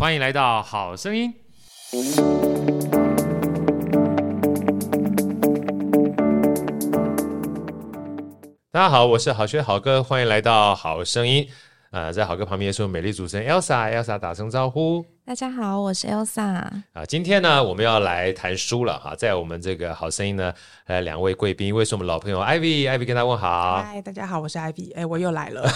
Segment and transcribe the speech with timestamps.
[0.00, 1.30] 欢迎来到好声音。
[8.72, 11.46] 大家好，我是好学好哥，欢迎来到好声音。
[11.90, 15.04] 呃，在好哥旁边是我美丽主持人 Elsa，Elsa 打声招呼。
[15.26, 16.40] 大家好，我是 Elsa。
[16.92, 20.54] 啊，今天呢，我们要来谈书了哈，在我们这个好声音呢，
[20.86, 23.82] 呃，两位贵宾，一位是我们老朋友 Ivy，Ivy 跟他问好。
[23.82, 25.68] 嗨，大家好，我是 Ivy，哎，我又来了。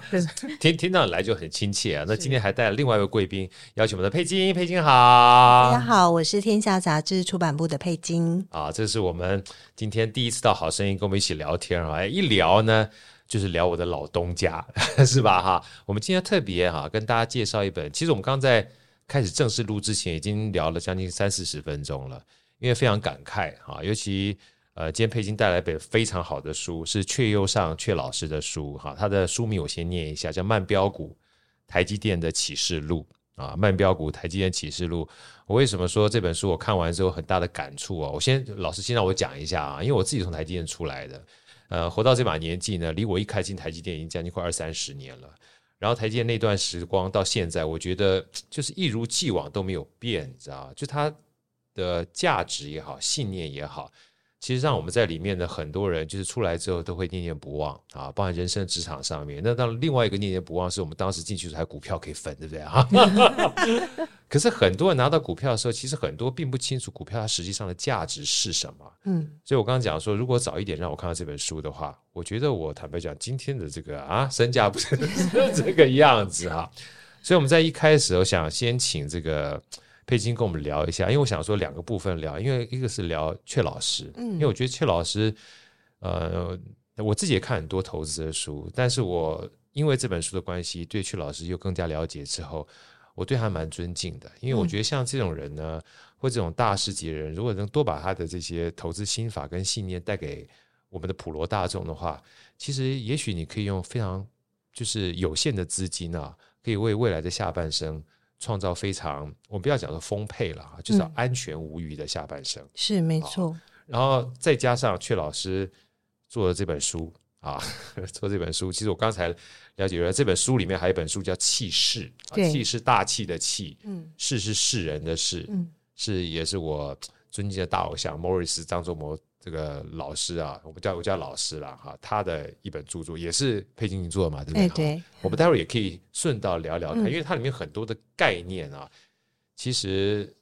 [0.60, 2.04] 听听到你来就很亲切啊。
[2.06, 5.70] 那今天还带了另外一位贵宾，邀请我们的佩金，佩金好。
[5.72, 8.46] 大家好，我是天下杂志出版部的佩金。
[8.50, 9.42] 啊，这是我们
[9.74, 12.90] 今天第一次到好声音跟我们一起聊天啊，一聊呢。
[13.28, 14.64] 就是聊我的老东家，
[15.04, 15.42] 是吧？
[15.42, 17.92] 哈，我们今天特别哈跟大家介绍一本。
[17.92, 18.66] 其实我们刚在
[19.08, 22.22] 开始正式录之前，已经聊了将近三四十分钟了，
[22.58, 23.82] 因为非常感慨哈。
[23.82, 24.36] 尤其
[24.74, 28.94] 呃，今天佩金带来一本非常好的书，是阙又上阙老师的书哈。
[28.98, 31.16] 他的书名我先念一下，叫《慢标股
[31.66, 33.06] 台积电的启示录》
[33.42, 35.04] 啊，《慢标股台积电启示录》。
[35.46, 38.10] 我为什么说这本书我看完之后很大的感触啊？
[38.10, 41.24] 我先老师先让我讲一下啊，因为我自己从台积电出来的。
[41.68, 45.34] 呃，活到这把年纪呢，离我一开进台积电已经将近快二三十年了。
[45.78, 50.72] 然后台积电那段时光到现在，我觉得就是一如既往都没有变，你知道？
[50.74, 51.14] 就它
[51.74, 53.92] 的价值也好，信念也好。
[54.38, 59.40] 其实让我们在里面的很多人，就是出来之后都会念念不忘啊，包含人生职场上面。
[59.42, 62.86] 那当然，另外一个念念不忘是我们当时进去时还股票可以分，对不对啊？
[64.28, 68.92] 可是很多人拿到股票的时候，其实很多并不清楚股票它实际上的价值是什么。
[69.04, 74.96] 嗯，所以我刚刚讲说，如果早一点让我看到这本书的话，我觉得我坦白讲，今天的这个啊身价不是
[75.56, 76.70] 这个样子啊。
[77.22, 79.60] 所以我们在一开始，我想先请这个。
[80.06, 85.34] 佩金跟我们聊一下，因为我想说两个部分聊，因为一个是聊阙老师，嗯，因为我觉得阙老师，
[85.98, 86.56] 呃，
[86.98, 92.66] 我自己也看很多投资的书，但是我因为这本书的关系，对阙老师又更加了解之后，
[93.16, 95.82] 我对他蛮尊敬的，因为我觉得像这种人呢，嗯、
[96.18, 100.48] 或这种大师级的人，如果能多把他的这些投资心法跟信念带给
[100.88, 102.22] 我们的普罗大众的话，
[102.56, 104.24] 其实也许你可以用非常
[104.72, 108.00] 就是有限的资金啊，可以为未来的下半生。
[108.38, 113.56] 创造非常，我们不要讲说丰沛了啊，就是安全无虞的下半生，嗯、是没错。
[113.86, 115.70] 然后再加上阙老师
[116.28, 117.62] 做的这本书啊，
[118.12, 119.28] 做这本书，其实我刚才
[119.76, 122.12] 了解了，这本书里面还有一本书叫《气势》，
[122.50, 126.96] 气是大气的气，嗯，势是世人的势，嗯，是也是我
[127.30, 129.18] 尊敬的大偶像莫里斯张忠谋。
[129.46, 134.64] 这个老师啊，我们叫我叫老师了哈，他的一本著作也是佩金做的嘛，对不对？
[134.64, 135.02] 哎、对。
[135.22, 138.90] 我们待会儿也可以顺道聊聊看，嗯、因为它里面很多的概念啊，
[139.54, 140.34] 其实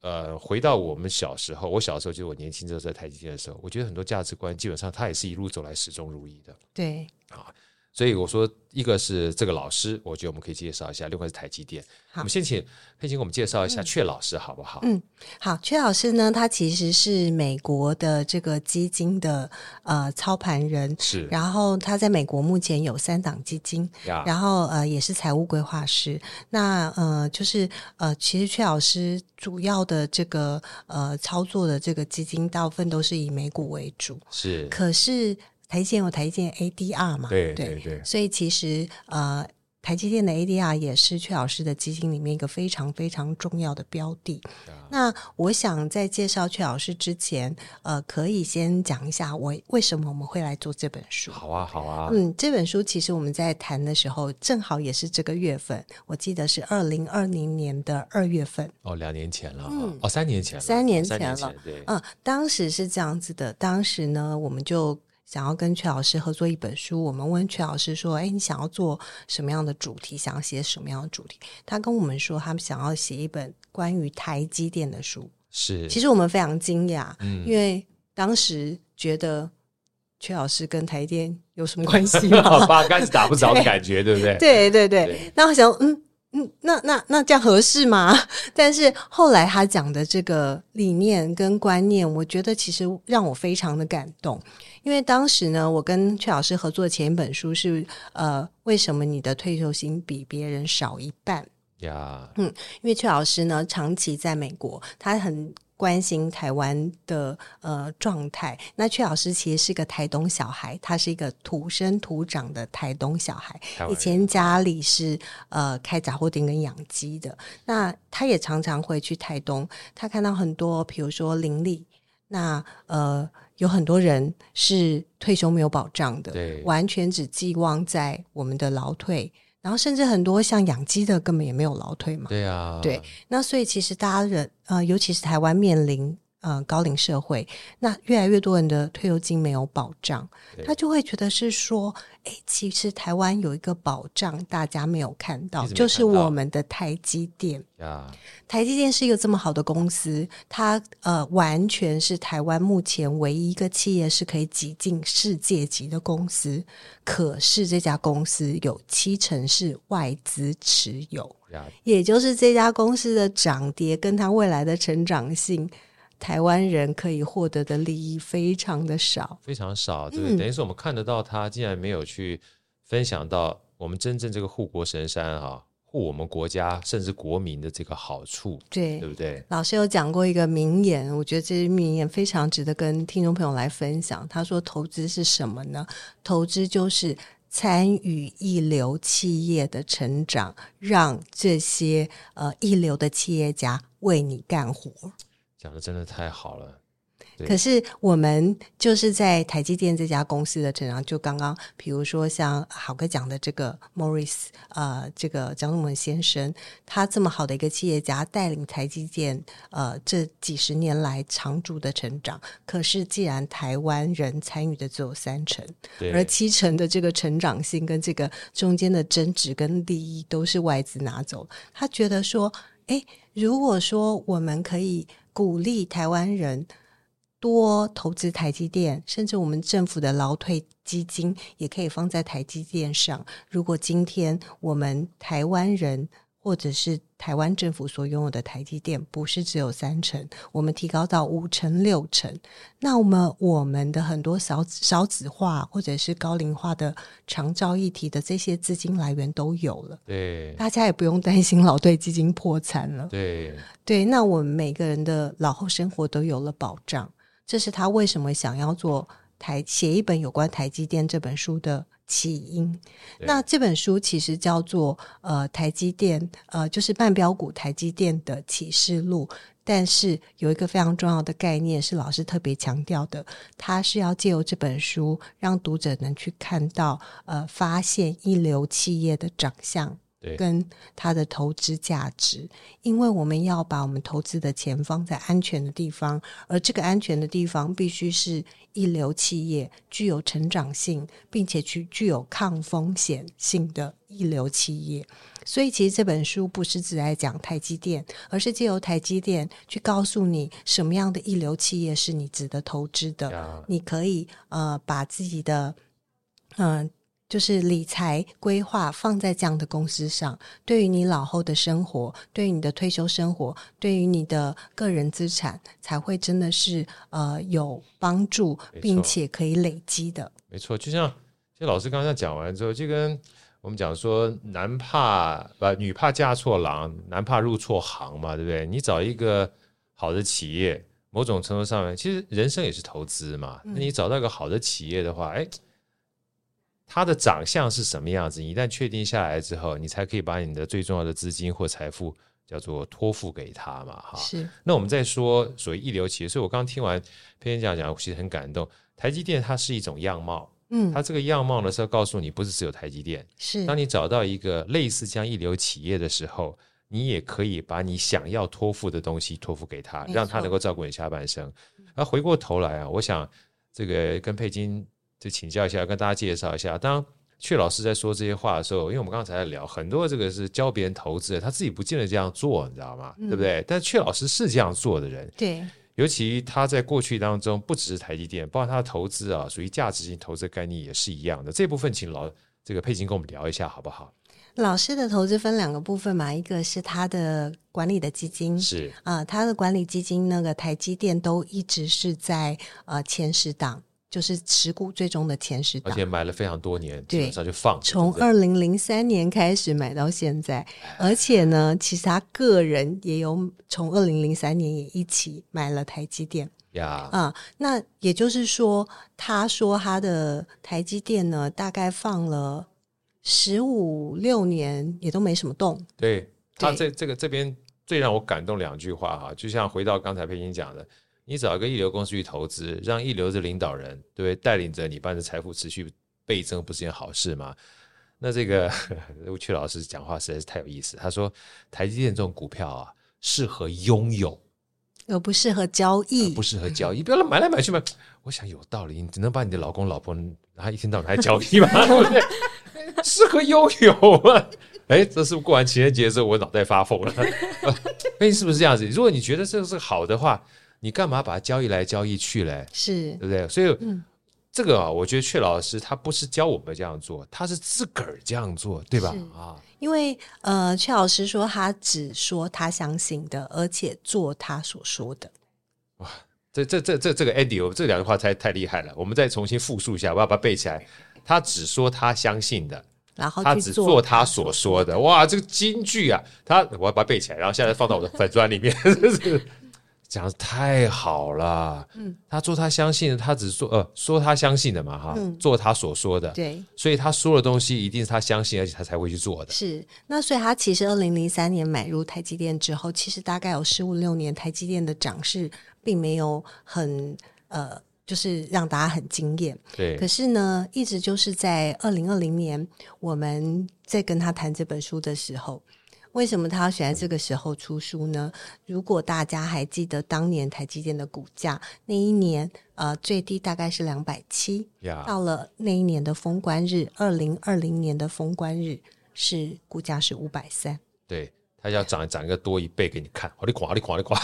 [0.00, 6.56] 呃，回到我们小时候，我小时候就是我年轻的时候在台积电的时候，我觉得很多价值观基本上他也是一路走来始终如一的。
[6.72, 7.06] 对。
[7.28, 7.54] 啊。
[7.96, 11.82] 所以我说，一个是这个老师，我觉得我们可以介绍一下；另外是台积电。
[12.12, 12.62] 好我们先请
[12.98, 14.80] 佩琴给我们介绍一下阙老师，好不好？
[14.82, 15.02] 嗯，
[15.40, 15.56] 好。
[15.62, 19.50] 阙老师呢，他其实是美国的这个基金的
[19.82, 21.26] 呃操盘人，是。
[21.30, 26.20] 然后他在美国目前有三档基金，然后呃也是财务规划师。
[26.50, 34.68] 那呃就是呃，其实阙老师主要的这个呃操作的这个基金，大部分都是以美股为主，是。
[34.68, 35.34] 可是。
[35.68, 37.28] 台积电有台积电 ADR 嘛？
[37.28, 39.46] 对对对，对，所以其实呃，
[39.82, 44.40] 台积电的 ADR 也是阙老师的基金里面一个非常非常重要的标的。
[44.66, 51.32] 啊、那我想在介绍阙老师之前，呃，可以先讲一下我为什么我们会来做这本书。
[51.32, 52.10] 好啊，好啊。
[52.12, 58.70] 嗯，这本书其实我们在谈的时候，正好也是这个月份，我记得是二零二零年的二月份。
[58.82, 59.68] 哦，两年前了。
[59.70, 60.60] 嗯，哦，三年前了。
[60.60, 61.34] 三年前了。
[61.36, 61.82] 前对。
[61.86, 64.96] 嗯，当时是这样子的，当时呢，我们就。
[65.26, 70.16] 想要跟阙老师合作一本书，我们问阙老师说：“哎，你想要做什么样的主题？
[70.16, 75.28] 想要写什么样的主题？”他跟我们说，他们想要写一本关于台积电的书。
[75.50, 79.50] 是，其实我们非常惊讶，嗯，因为当时觉得
[80.20, 82.64] 阙老师跟台积电有什么关系吗？
[82.66, 84.36] 八竿子打不着的感觉， 对，不对？
[84.38, 85.06] 对对对。
[85.06, 86.02] 对那我想，嗯
[86.38, 88.14] 嗯，那那那这样合适吗？
[88.52, 94.38] 但是后来他讲的这个理念跟观念，我觉得其实让我非常的感动。
[94.82, 101.44] 因为当时呢，我跟阙老师合作的前一本书是呃，为什么你的退休金比别人少一半？
[101.78, 102.46] 呀.嗯，
[102.82, 108.58] 因为阙老师呢长期在美国，他很关心台湾的呃状态。
[108.74, 115.18] 那阙老师其实是个台东小孩，他是一个土生土长的台东小孩，以前家里是
[115.48, 117.36] 呃开杂货店跟养鸡的。
[117.64, 121.86] 那他也常常会去台东，他看到很多，比如说邻里，
[122.28, 123.28] 那呃。
[123.56, 129.32] 有很多人是退休没有保障的，对，完全只寄望在我们的劳退。
[129.66, 132.26] 然后甚至很多像养鸡的根本也没有劳退嘛。
[132.28, 136.16] 对啊，对，那所以其实大家人呃，尤其是台湾面临。
[136.42, 137.46] 呃，高龄社会，
[137.80, 140.28] 那越来越多人的退休金没有保障，
[140.64, 141.92] 他就会觉得是说，
[142.24, 147.64] 哎，其实台湾有一个保障，大家没有看到，看到就是我们的台积电。
[147.78, 148.08] 呀，
[148.46, 156.62] 台积电是一个这么好的公司，它呃，完全是台湾目前唯一一个企业是可以挤进世界级的公司。
[157.02, 161.34] 可是这家公司有七成是外资持有，
[161.82, 165.68] 也就是这家公司的涨跌跟它未来的成长性。
[166.18, 170.36] 台湾人可以获得的利益非常的少，非常少，对不对？
[170.36, 172.40] 嗯、等于是我们看得到他竟然没有去
[172.84, 179.42] 分享到我们真正这个护国神山哈、啊，护我们国家甚至国民的这个好处，对，对不对？
[179.48, 184.26] 老师有讲过一个名言，我觉得这些名言非常值得跟听众朋友来分享。
[184.28, 185.86] 他说：“投资是什么呢？
[186.24, 187.16] 投资就是
[187.48, 194.90] 参与一流企业的成长，让这些呃一流的企业家为你干活。”
[195.58, 196.80] 讲的真的太好了，
[197.38, 206.52] 可是我们就是在台积电这家公司的成长，就刚刚比如说像好哥讲的这个 Morris，呃，这个张忠谋先生，
[206.84, 212.38] 他这么好的一个企业家，带领台积电呃这几十年来长足的成长。
[212.66, 215.66] 可是既然台湾人参与的只有三成，
[216.12, 222.52] 而七成的这个成长性跟这个中间的增值跟利益都是外资拿走，他觉得说，
[222.88, 225.06] 哎，如果说我们可以。
[225.36, 226.66] 鼓励台湾人
[227.38, 233.22] 多投资台积电，甚至我们政府的劳退基金也可以放在台积电上。
[233.50, 236.08] 如果今天我们台湾人，
[236.46, 242.32] 或者是台湾政府所拥有的台积电不是只有三成，我们提高到五成六成，
[242.78, 246.94] 那我们我们的很多少少子化或者是高龄化的
[247.26, 253.52] 长照议题的这些资金来源都有了，对，大家也不用担心老退基金破产了，对
[253.84, 257.12] 对，那我们每个人的老后生活都有了保障，
[257.44, 261.84] 这是他为什么想要做台写一本有关台积电这本书的。
[262.06, 262.80] 起因，
[263.20, 269.28] 那这本书其实叫做呃台积电呃就是半标股台积电的启示录，
[269.64, 273.24] 但是有一个非常重要的概念是老师特别强调的，
[273.56, 279.98] 他是要借由这本书让读者能去看到呃发现一流企业的长相。
[280.36, 280.64] 跟
[280.94, 282.48] 它的投资价值，
[282.82, 295.06] 因为我们要把我们投资的钱放在安全的地方，而这个安全的地方必须是一流企业，具有成长性，并且具具有抗风险性的一流企业。
[295.44, 303.64] 所以，其实这本书不是只在讲台积电，而是借由台积电去告诉你什么样的一流企业是你值得投资的。
[303.68, 305.74] 你可以呃把自己的
[306.56, 306.78] 嗯。
[306.78, 306.90] 呃
[307.28, 320.30] 就是理财规划放在这样的公司上，对于你老后的生活，对于你的退休生活，对于你的个人资产，才会真的是呃有帮助，并且可以累积的。
[320.48, 321.12] 没错，就像
[321.58, 323.20] 就老师刚才讲完之后，就跟
[323.60, 328.64] 我们讲说，男怕不女怕嫁错郎，男怕入错行嘛，对不对？
[328.64, 329.52] 你找一个
[329.94, 333.60] 好的企业，某种程度上面，其实人生也是投资嘛。
[333.64, 335.44] 那你找到一个好的企业的话，哎。
[336.86, 338.42] 他的长相是什么样子？
[338.42, 342.16] 一旦确定下来之后，你才可以把你的最重要的资金或财富
[342.46, 344.16] 叫做托付给他嘛，哈。
[344.16, 344.48] 是。
[344.62, 346.98] 那我们再说所谓一流企业，所以我刚刚听完
[347.40, 348.66] 沛谦讲讲，我其实很感动。
[348.96, 353.26] 台积电它是一种样貌，嗯，它这个样貌呢是要告诉你，不是只有台积电。
[353.36, 353.66] 是。
[353.66, 361.52] 当你找到一个类似这样一流企业的时候，你也可以把你想要托付的东西托付给他，让他能够照顾你下半生。
[361.96, 363.28] 而回过头来啊，我想
[363.72, 364.86] 这个跟沛谦。
[365.18, 366.76] 就请教一下，跟大家介绍一下。
[366.76, 367.04] 当
[367.40, 373.14] 阙老师在说这些话的时候，因为我们刚才在聊很多，这个是教别人投资的，他自己不见得这样做，你知道吗？
[373.18, 373.62] 嗯、对不对？
[373.68, 375.30] 但阙老师是这样做的人。
[375.36, 375.62] 对，
[375.96, 381.52] 尤其他在过去当中，不只是台积电，包括他的投资啊，属于价值性投资概念也是一样的。
[381.52, 382.30] 这部分请老
[382.64, 384.12] 这个佩琴跟我们聊一下，好不好？
[384.54, 392.56] 老师的投资分两个部分嘛，一个是他的管理的基金，是啊、呃，他的管理基金那个台积电都一直是在
[392.86, 393.82] 呃前十档。
[394.08, 397.78] 就是持股最终的前十档，而且买了非常多年，基本上就放。
[397.82, 400.64] 从二零零三年开始买到现在，
[400.96, 406.86] 而且呢，其实他个人也有从二零零三年也一起买了台积电呀。
[406.86, 412.66] 啊、嗯，那也就是说，他说他的台积电呢，大概放了
[413.22, 415.84] 十五六年，也都没什么动。
[415.96, 420.86] 对，他这这个这边最让我感动两句话哈，就像回到刚才佩欣讲的。
[421.28, 425.90] 你找一个一流公司去投资，让一流的领导人对带领着你，把你的财富持续
[426.24, 427.52] 倍增，不是件好事吗？
[428.18, 428.70] 那这个
[429.38, 430.96] 曲老师讲话实在是太有意思。
[430.96, 431.30] 他说，
[431.68, 434.40] 台积电这种股票啊，适合拥有，
[435.08, 437.02] 而不适合交易，不适合交易。
[437.02, 437.82] 不要买来买去买。
[438.22, 440.14] 我想有道理，你只能把你的老公老婆，
[440.54, 441.68] 然后一天到晚还交易嘛？
[441.86, 442.22] 对不对？
[443.02, 443.92] 适合拥有
[444.22, 444.46] 嘛？
[444.86, 447.12] 哎，这是不是过完情人节的时候，我脑袋发疯了？
[448.20, 448.86] 哎，是不是这样子？
[448.86, 450.40] 如果你觉得这个是好的话，
[450.86, 452.64] 你干嘛把它交易来交易去嘞？
[452.72, 453.48] 是对不对？
[453.48, 454.04] 所以，嗯。
[454.52, 459.14] 这个啊，我觉得阙老师他不是教我们这样做，他是自个儿这样做，对吧？
[459.34, 465.30] 啊，因为呃，阙老师说他只说他相信的，而且做他所说的。
[465.98, 466.08] 哇，
[466.54, 468.94] 这这这这这个 Andy，这两句话太太厉害了。
[468.96, 470.86] 我们再重新复述一下，我要把它背起来。
[471.22, 472.82] 他只说他相信的，
[473.14, 474.98] 然后他只做他所说的。
[474.98, 478.74] 哇，这个金句啊，他我要把它背起来，然后现在放到我的粉砖里面。
[480.08, 489.52] 讲的太好了，嗯，他做他相信的，他只说呃说他相信的嘛，哈，嗯、做他所说的，对，所以他说的东西一定是他相信，而且他才会去做的。
[489.52, 495.50] 是，那所以他其实二零零三年买入台积电之后，其实大概有十五六年，台积电的涨势
[495.82, 497.16] 并没有很
[497.48, 499.58] 呃，就是让大家很惊艳。
[499.76, 502.66] 对，可是呢，一直就是在二零二零年，
[503.00, 505.60] 我们在跟他谈这本书的时候。
[506.16, 508.32] 为什么他要选在这个时候出书呢？
[508.64, 514.66] 如果大家还记得当年台积电的股价，那一年呃最低大概是两百七，
[515.06, 518.78] 到了那一年的封关日，二零二零年的封关日
[519.12, 521.30] 是股价是五百三，对，
[521.60, 524.18] 他要涨涨一个多一倍给你看，好你垮你垮你垮，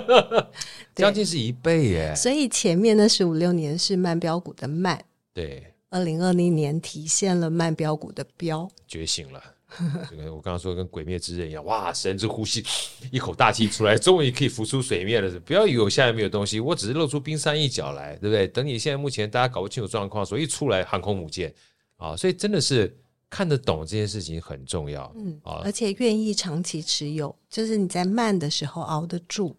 [0.94, 2.14] 将近是一倍耶。
[2.14, 9.42] 所以前面的十五六年是慢标股的慢，对，二零二零年体现了慢标股的标，觉醒了。
[10.10, 11.92] 这个我刚刚说跟鬼灭之刃一样，哇！
[11.92, 12.64] 神之呼吸，
[13.10, 15.40] 一口大气出来，终于可以浮出水面了。
[15.40, 18.46] 不要以为我下面没有东西，我只是露出冰山一角来，对不对？
[18.48, 21.54] 等你现在目前大家搞不清楚状况，所以出来航空母舰
[21.96, 22.96] 啊，所以真的是
[23.28, 29.56] 看得懂这件事情很重要，嗯啊，而且愿意长期持有，就是你在慢的时候熬得住。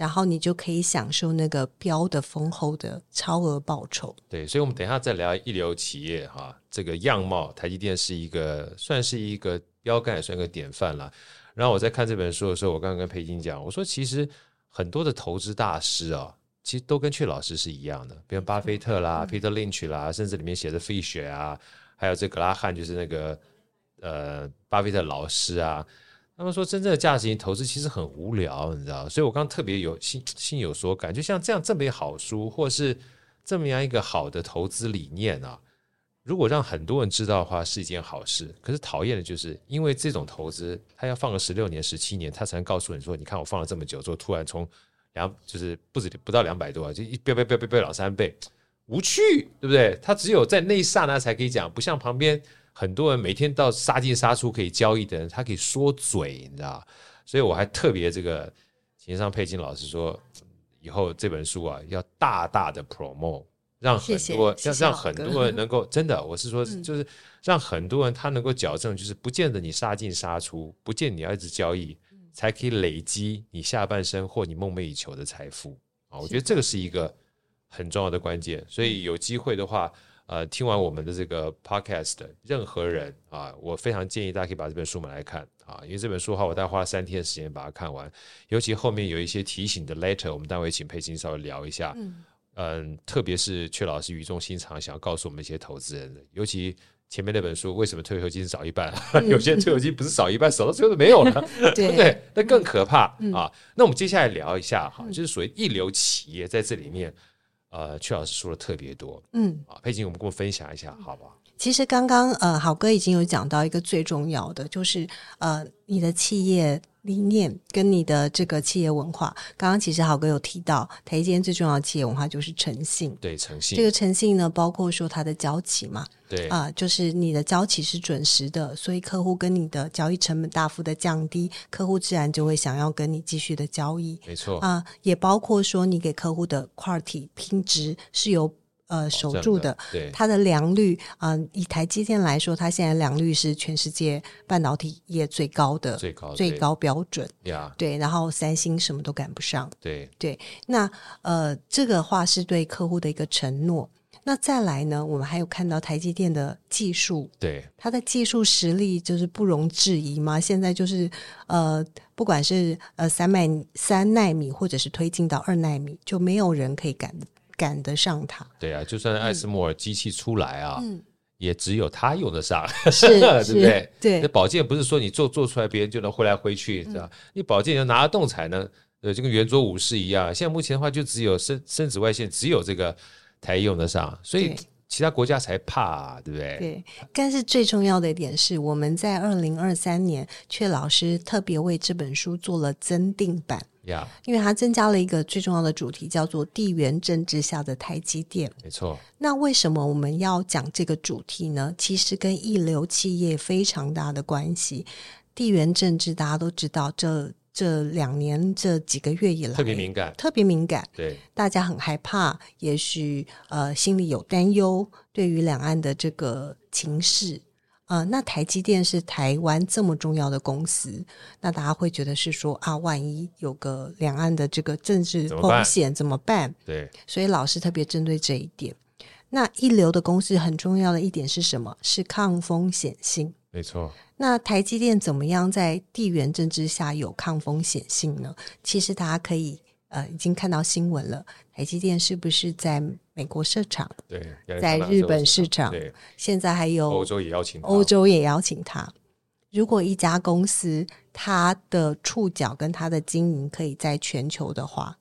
[0.00, 4.16] 然后你就可以享受那个标的丰厚的超额报酬。
[4.30, 11.12] 对，所以，我们等一下再聊一流企业哈，这个样貌，台积电是一个算是一个标杆，也算一个典范了。
[11.52, 14.26] 然后我在看这本书的时候，我刚刚跟佩金讲，我说其实
[14.70, 21.60] 很多的投资大师啊，其实都跟阙老师是一样的，比如巴菲特啦、嗯、Peter Lynch 啦，甚至里面写的 Fish 啊，
[21.94, 23.38] 还有这格拉汉，就是那个
[24.00, 25.86] 呃巴菲特老师啊。
[26.40, 29.06] 他们说，真正的价值型投资其实很无聊，你知道？
[29.10, 32.96] 所以我刚刚特别有心心有所感，就像这样这么一好书，或是
[33.44, 35.60] 这么样一个好的投资理念啊，
[36.22, 38.54] 如果让很多人知道的话，是一件好事。
[38.62, 44.66] 可是讨厌的就是，因为这种投资，他要放个十六年、十七年，他才能告诉你说，你看我放了这么久之后，突然从
[45.12, 48.34] 两就是不止不到两百多，就一飙飙飙飙飙两三倍，
[48.86, 49.20] 无趣，
[49.60, 49.98] 对不对？
[50.00, 52.42] 他只有在那一刹那才可以讲，不像旁边。
[52.72, 56.86] 很多人每天到杀进杀出可以交易的人，他可以说嘴，你知道？
[57.26, 58.52] 所以我还特别这个
[58.96, 60.18] 情商佩金老师说，
[60.80, 63.44] 以后这本书啊要大大的 promote，
[63.78, 67.06] 让很多要让很多人能够真的，我是说 就是
[67.42, 71.96] 让很多人他能够矫正，就是不见得你杀进杀出，不见你要一直交易，
[72.32, 76.18] 才可以累积你下半生或你梦寐以求的财富啊！
[76.18, 77.14] 我觉得这个是一个
[77.68, 79.92] 很重要的关键，所以有机会的话。
[80.30, 88.08] 呃，听完我们的这个 podcast 的任何人啊，我非常建议大家可以把这本书买来看啊，因为这本书的话，我大概花了三天的时间把它看完，
[88.46, 91.92] 尤其后面有一些提醒的 letter，我们待会请佩金稍微聊一下。
[91.96, 96.76] 嗯，嗯，特别是阙老师语重心长想要告诉我们一些投资人的，尤其
[97.08, 98.94] 前面那本书为什么退休金少一半？
[99.14, 101.44] 嗯、有些退休金不是少一半，少到最后都没有了，
[101.74, 102.22] 对不对？
[102.34, 103.50] 那更可怕、嗯、啊！
[103.74, 107.12] 那我们接下来聊一下哈，就是属于一流企业在这里面。
[107.70, 111.36] 呃，曲老师说的特别多，嗯，啊，佩锦，我们跟我分享一下，好不好？
[111.56, 115.08] 其实刚刚呃，好哥已经有讲到一个最重要的，就是
[115.38, 116.80] 呃，你的企业。
[117.02, 123.16] 理念跟你的这个企业文化，刚刚其实郝哥有提到，台积电最重要的企业文化就是诚信。
[123.20, 123.76] 对，诚信。
[123.76, 134.18] 这个诚信呢，包括说它的交期嘛，对啊、呃，就是你的交期是准时的，所以客户跟你的交易成本大幅的降低，客户自然就会想要跟你继续的交易。
[134.26, 138.52] 没错啊、呃，也包括说你给客户的 quality 品质是有。
[138.90, 147.28] 呃，守住的，对它的良率啊、呃，以台积电来说，它现在良率是全世界半导体业最高的，最高最高标准。
[147.78, 149.70] 对，然后三星什么都赶不上。
[149.80, 150.90] 对对，那
[151.22, 153.88] 呃，这个话是对客户的一个承诺。
[154.24, 160.38] 那再来呢，我们还有看到台积电的技术，对它的技术实力就是不容置疑嘛。
[160.40, 161.08] 现在就是
[161.46, 161.84] 呃，
[162.16, 167.14] 不管是呃三奈三纳米，或者是推进到二纳米，就没有人可以赶。
[167.60, 170.98] 赶得上它，对啊，就算艾斯摩尔机器出来啊，嗯，
[171.36, 173.92] 也只有他用得上，是 对不对？
[174.00, 177.06] 对，那宝剑不是说你做做出来别人就能挥来挥去，是吧？
[177.12, 178.66] 嗯、你宝剑要拿得动才能，
[179.02, 180.34] 呃，就跟圆桌武士一样。
[180.34, 182.96] 现在目前的话，就只有深深紫外线，只有这个
[183.42, 184.54] 才用得上，所以
[184.88, 186.56] 其他国家才怕、啊，对不对？
[186.58, 186.84] 对。
[187.12, 193.60] 但是最重要的一点是，我们在二零二三年，阙老师特别为这本书做了增订版。
[193.90, 194.06] Yeah.
[194.24, 198.50] 因为它增加了一个最重要的主题，叫做地缘政治下的台积电。
[198.62, 198.98] 没错。
[199.18, 201.74] 那为什么我们要讲这个主题呢？
[201.76, 204.86] 其实跟一流企业非常大的关系。
[205.34, 210.86] 地缘政治大家都知道，这这两年这几个月以来特别敏感，特别敏感。
[210.94, 217.40] 对，大家很害怕，也许呃心里有担忧，对于两岸的这个情势。
[217.90, 221.04] 呃，那台积电是台湾这么重要的公司，
[221.40, 226.54] 那大家会觉得是说啊，万一有个两岸的这个政治风险怎么办？
[226.64, 228.72] 对，所以老师特别针对这一点。
[229.28, 231.76] 那一流的公司很重要的一点是什么？
[231.82, 233.34] 是抗风险性。
[233.50, 233.92] 没错。
[234.18, 238.32] 那台积电怎么样在地缘政治下有抗风险性呢？
[238.62, 239.60] 其实大家可以。
[239.90, 241.24] 呃，已经看到新闻了。
[241.52, 242.82] 台积电是不是在
[243.12, 243.88] 美国设厂？
[244.08, 244.24] 对，
[244.60, 245.70] 在日本市场。
[245.70, 248.90] 对，现在还有欧洲也邀请，欧洲也邀请他。
[249.50, 254.96] 如果一家公司它的触角跟它的经营可以在全球的话，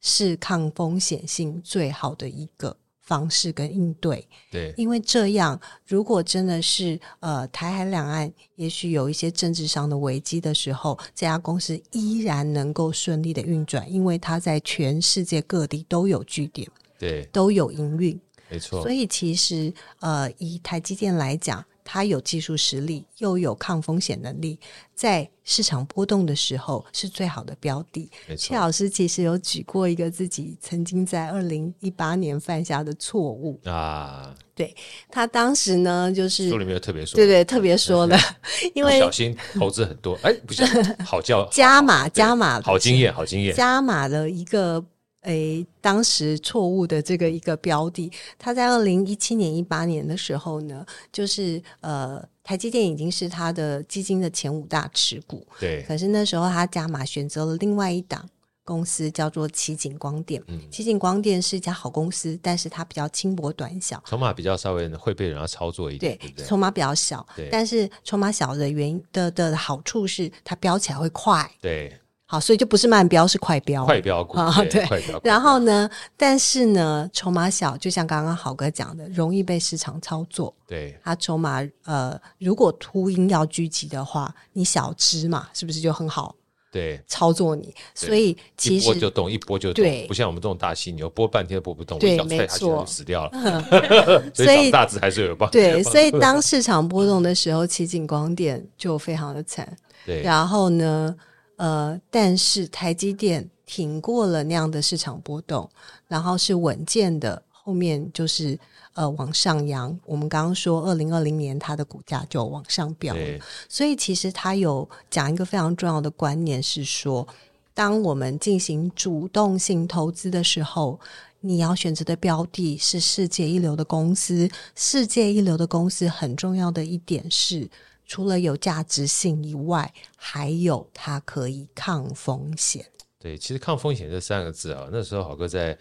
[0.00, 2.76] 是抗风险性最好的一个。
[3.02, 16.66] 方式跟应对，对，因为这样，如果真的是呃台海两岸也许有一些政治上的危机的时候，这家公司依然能够顺利的运转，因为它在全世界各地都有据点，
[16.98, 18.18] 对，都有营运，
[18.48, 18.80] 没错。
[18.82, 21.64] 所以其实呃，以台积电来讲。
[21.84, 24.58] 它有技术实力，又有抗风险能力，
[24.94, 28.10] 在市场波动的时候是最好的标的。
[28.36, 33.60] 谢老师其实有举过一个自己曾经在二零一八年犯下的错误。
[33.64, 34.74] 啊，对，
[35.10, 38.16] 他当时呢，就是书里面有特别说，对对，特别说的，
[38.74, 40.64] 因为小心投资很多，哎，不行，
[41.04, 44.84] 好叫加 码加码，好经验，好经验，加码的一个。
[45.22, 55.46] 诶，当时错误的这个一个标的，他在二零一七年、一八年的时候呢，就是呃，台积电已经是他的基金的前五大持股。
[55.60, 55.82] 对。
[55.86, 58.28] 可是那时候他加码选择了另外一档
[58.64, 60.42] 公司，叫做奇景光电。
[60.48, 60.60] 嗯。
[60.72, 66.18] 奇景光电是一家好公司，但是它比较轻薄短小，筹码比较稍微会被人家操作一点。
[66.18, 67.24] 对，对对筹码比较小。
[67.36, 67.48] 对。
[67.48, 71.48] 但是筹码小的原因的的好处是，它飙起来会快。
[71.60, 71.96] 对。
[72.32, 74.38] 好，所以就不是慢标，是快标，快标股。
[74.70, 74.82] 对。
[75.22, 80.54] 然后呢，但是呢，筹码小，就像刚刚豪哥讲的，容易被市场操作。
[80.66, 86.34] 对，它筹码呃，如果秃鹰要聚集的话，你小只嘛，是不是就很好？
[86.72, 87.74] 对，操作你。
[87.94, 93.62] 所以其实一波就动，一波就动，不像我们这种大犀牛，拨半天都拨不动，对，一脚踹下去就死掉了。
[94.32, 95.52] 所以大只还是有帮助。
[95.58, 99.70] 对，所以当市场波动的时候，奇景光电就非常的惨。
[100.06, 101.14] 对，然后呢？
[101.62, 105.70] 呃，但是台积电挺过了那样的市场波动，
[106.08, 108.58] 然后是稳健的，后面就是
[108.94, 109.96] 呃往上扬。
[110.04, 117.24] 我们刚刚说，二零二零年它的股价就往上飙了，所以其实它有讲一个非常重要的观念是说，
[117.72, 120.98] 当我们进行主动性投资的时候，
[121.38, 124.50] 你要选择的标的是世界一流的公司。
[124.74, 127.70] 世界一流的公司很重要的一点是。
[128.12, 132.84] 除了有价值性以外，还有它可以抗风险。
[133.18, 135.78] 对，其实“抗风险”这三个字啊，那时候好哥在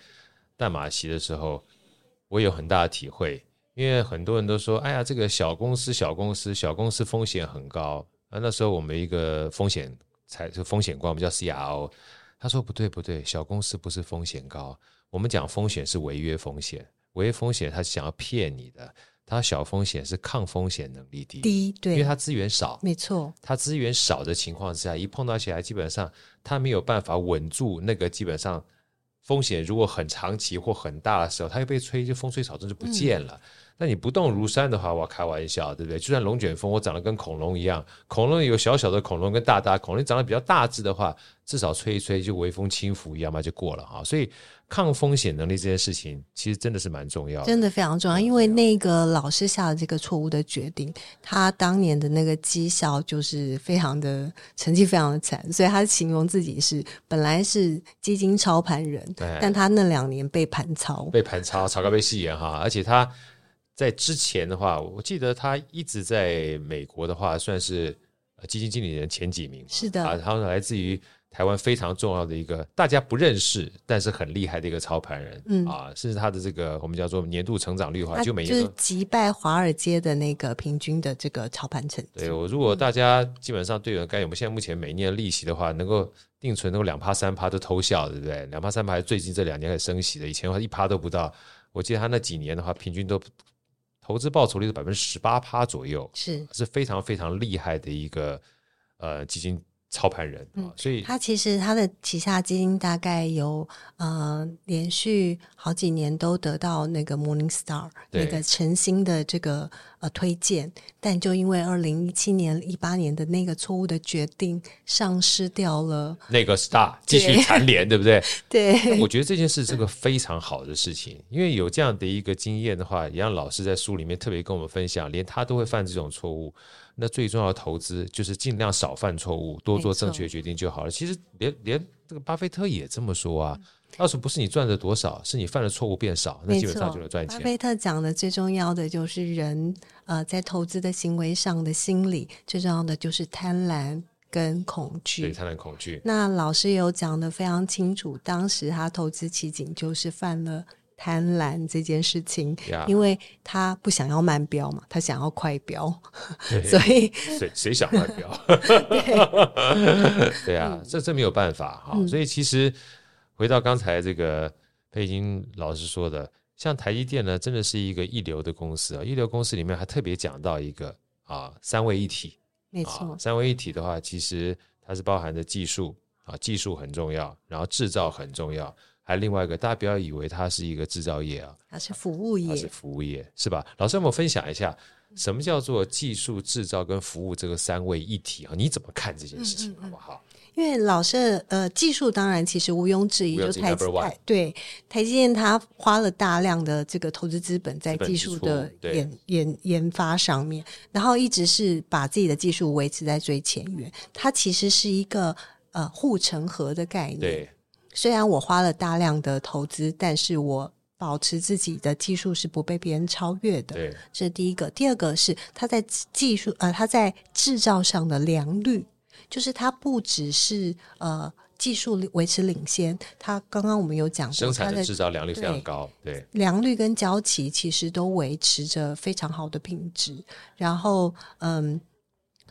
[0.55, 1.61] 淡马锡的时候，
[2.29, 3.45] 我有很大的体会。
[3.73, 9.93] 因为很多人都说：“哎呀，这个小公司，小公司，小公司风险很高。”啊，那时候我们一个风险
[10.25, 11.91] 才就风险官，我们叫 CRO，
[12.39, 18.95] 他说：“不对，不对，小公司不是风险高，我们讲风险是违约风险，违约风险他是想要骗你的。”
[19.31, 23.33] 它小风险是抗风险能力低，低对，因为它资源少，没错。
[23.41, 26.11] 它资源少的情况之下，一碰到起来，基本上
[26.43, 28.61] 它没有办法稳住那个基本上
[29.21, 29.63] 风险。
[29.63, 33.39] 如果很长期或很大的时候，它又被吹，就风吹草动就不见了。
[33.70, 35.99] 那、嗯、你不动如山的话，我开玩笑，对不对？
[35.99, 41.15] 就算龙卷风，我长得跟恐龙一样，恐龙有小小的恐龙跟大大恐龙，你长得比较大只的话，
[41.45, 44.03] 至少吹一吹就微风轻拂一样嘛，就过了啊。
[44.03, 44.29] 所以。
[44.71, 48.17] 抗风险能力这件事情，其实真的是蛮重要的，真的非常重要。
[48.17, 59.05] 因为那个老师下了这个错误的决定，他当年的那个绩效就是非常的成绩非常的惨，所以他形容自己是本来是基金操盘人，
[59.41, 62.61] 但他那两年被盘操，被盘操，炒高被戏言哈。
[62.63, 63.05] 而且他
[63.75, 67.97] 在之前的话，我记得他一直在美国的话，算是
[68.47, 71.01] 基金经理人前几名，是的，啊，他们来自于。
[71.33, 82.09] 台湾非常重要的一个大家不认识但是很厉害的一个操盘人，嗯啊，甚至他的这个我们叫做年度成长率的话，就每年就是击败华尔街的那个平均的这个操盘成绩。
[82.15, 88.45] 对，我如果大家基本上对有概念，我们现在目前每年的利息的话，能够定存能够两趴三趴都偷笑，对不对？
[88.47, 91.33] 两趴三趴，最近这两年开始升息的，以前的话一趴都不到。
[91.71, 93.17] 我记得他那几年的话，平均都
[94.01, 98.41] 投资报酬率是百分之十八趴左右，是是非常非常厉害的一个
[98.97, 99.63] 呃基金。
[99.91, 118.23] 操盘人，嗯，所以他其实他的旗下基金大概有呃连续好几年都得到那个 Morningstar 那个晨星的这个呃推荐，但就因为二零一七年一八年的那个错误的决定，丧失掉了那个 Star 继续蝉联， 对不对？
[118.47, 126.53] 对，我觉得这件事是个非常好的事情，因为有这样的一个经验的话，也让老师在书里面特别跟我们分享，连他都会犯这种错误。
[126.95, 130.91] 那最重要的投资就是尽量少犯错误，多做正确决定就好了。
[130.91, 133.59] 其实连连这个巴菲特也这么说啊。
[133.97, 137.37] 要是不是你赚的多少，是你犯的错误变少，那基本上就能赚钱。
[137.37, 139.75] 巴菲特讲的最重要的就是人
[140.05, 145.23] 呃在投资的行为上的心理，最重要的就是贪婪跟恐惧。
[145.23, 146.01] 对，贪婪恐惧。
[146.05, 150.63] 那老师有讲的非常清楚，当时他投资奇景就是犯了。
[151.03, 152.85] 贪婪这件事情，yeah.
[152.85, 155.91] 因为他不想要慢飙嘛，他想要快飙，
[156.63, 158.31] 所以谁谁想慢飙？
[158.87, 162.07] 对， 对啊，嗯、这这没有办法哈、嗯。
[162.07, 162.71] 所以其实
[163.33, 164.53] 回到刚才这个
[164.91, 169.03] 佩金老师说的，像台积电呢，真的是一个一流的公司啊。
[169.03, 172.37] 一流公司里面还特别讲到一个啊，三位一体。
[172.69, 178.73] 没错，啊、三位一体的话，其实它是包含的技术啊，技术很重要，然后制造很重要。
[179.03, 183.65] 还另外一个，大家不要以为它是一个制造业啊，它是服务业，它是服务业，是吧？
[183.77, 184.77] 老师，我们分享一下
[185.15, 188.53] 什么叫做技术、制造跟服务这个三位一体啊？
[188.55, 190.23] 你怎么看这件事情，好不好？
[190.53, 194.53] 因为老师，呃，技术当然其实毋庸置疑，就台台对
[194.89, 203.89] 台积电，它花了大量的这个投资资本在技术的研研研发上面，然后一直是把自己的技术维持在最前沿。
[204.13, 205.33] 它其实是一个
[205.71, 207.49] 呃护城河的概念。
[207.91, 207.95] 对。
[207.95, 213.75] 虽然我花了大量的投资，但是我保持自己的技术是不被别人超越的。
[213.75, 214.69] 对，这是第一个。
[214.69, 218.85] 第二个是它在技术呃，它在制造上的良率，
[219.29, 230.23] 就是它不只是呃技术维持领先，它刚刚我们有讲过，生产的制造良率非常高，对，对良率跟交期其实都维持着非常好的品质。
[230.55, 231.81] 然后嗯，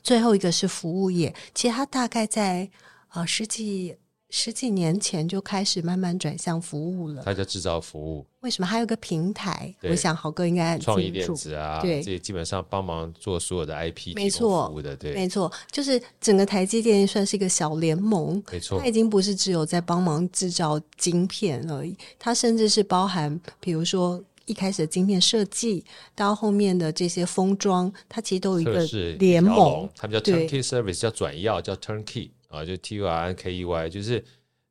[0.02, 2.68] 最后一个是服务业，其实它大概在
[3.14, 3.96] 呃十几。
[4.30, 7.22] 十几年前就开始慢慢转向服务了。
[7.24, 8.24] 它叫制造服务。
[8.40, 8.66] 为什么？
[8.66, 10.92] 还有个平台，我想豪哥应该很清楚。
[10.92, 28.82] 创意电子啊，对，这基本上帮忙做所有的 IP 没错，服务的，对，没错，就是整个台积电算是一个小联盟，没错，它已经不是只有在帮忙制造晶片而已，它甚至是包含，比如说一开始的晶片设计，到后面的这些封装，它其实都有一个
[29.18, 32.30] 联盟，他们叫 Turnkey Service，叫转要，叫 Turnkey。
[32.50, 34.22] 啊，就 T U R N K E Y，就是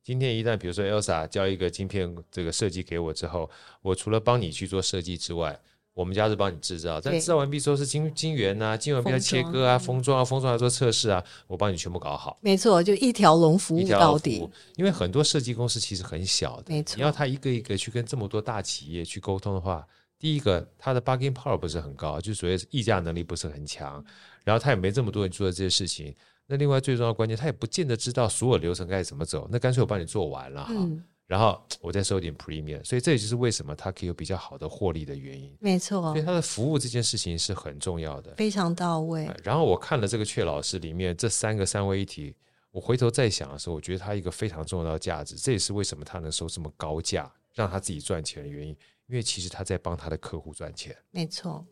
[0.03, 3.49] 今天一旦比如说 Elsa 交一个晶片这个设计给我之后，
[3.81, 5.57] 我除了帮你去做设计之外，
[5.93, 12.37] 我们家是帮你制造，但制造完毕之后是晶晶圆啊，晶圆必要切割啊，封装啊，封装来做测试啊，我帮你全部搞好。
[12.41, 14.47] 没错，就一条龙服务到底。
[14.75, 19.85] 因为很多设计公司其实很小的，没错，你要他一个一个去跟这么多大企业去沟通的话，
[20.17, 24.03] 第一个他的 bargaining power 不是很高，就所谓议价能力不是很强，
[24.45, 26.15] 然后他也没这么多人做的这些事情。
[26.51, 29.47] 那另外最重要的关键，他也不见得知道所有流程该怎么走。
[29.51, 32.83] 那干脆我帮你做完了哈、嗯，然后我再收一点 premium。
[32.83, 35.55] 所以这也就是为什么他可以有比较好的获利的原因。
[35.59, 39.29] 没错，所以他的服务这件事情是很重要的，非常到位。
[39.43, 42.35] 然后我看了这个阙老师里面这三个三位一体，
[42.71, 48.75] 我回头再想的时候，我觉得他一个非常重要的价值，这也是为什么他能收这么高价，让他自己赚钱的原因。
[49.05, 50.97] 因为其实他在帮他的客户赚钱。
[51.11, 51.63] 没错，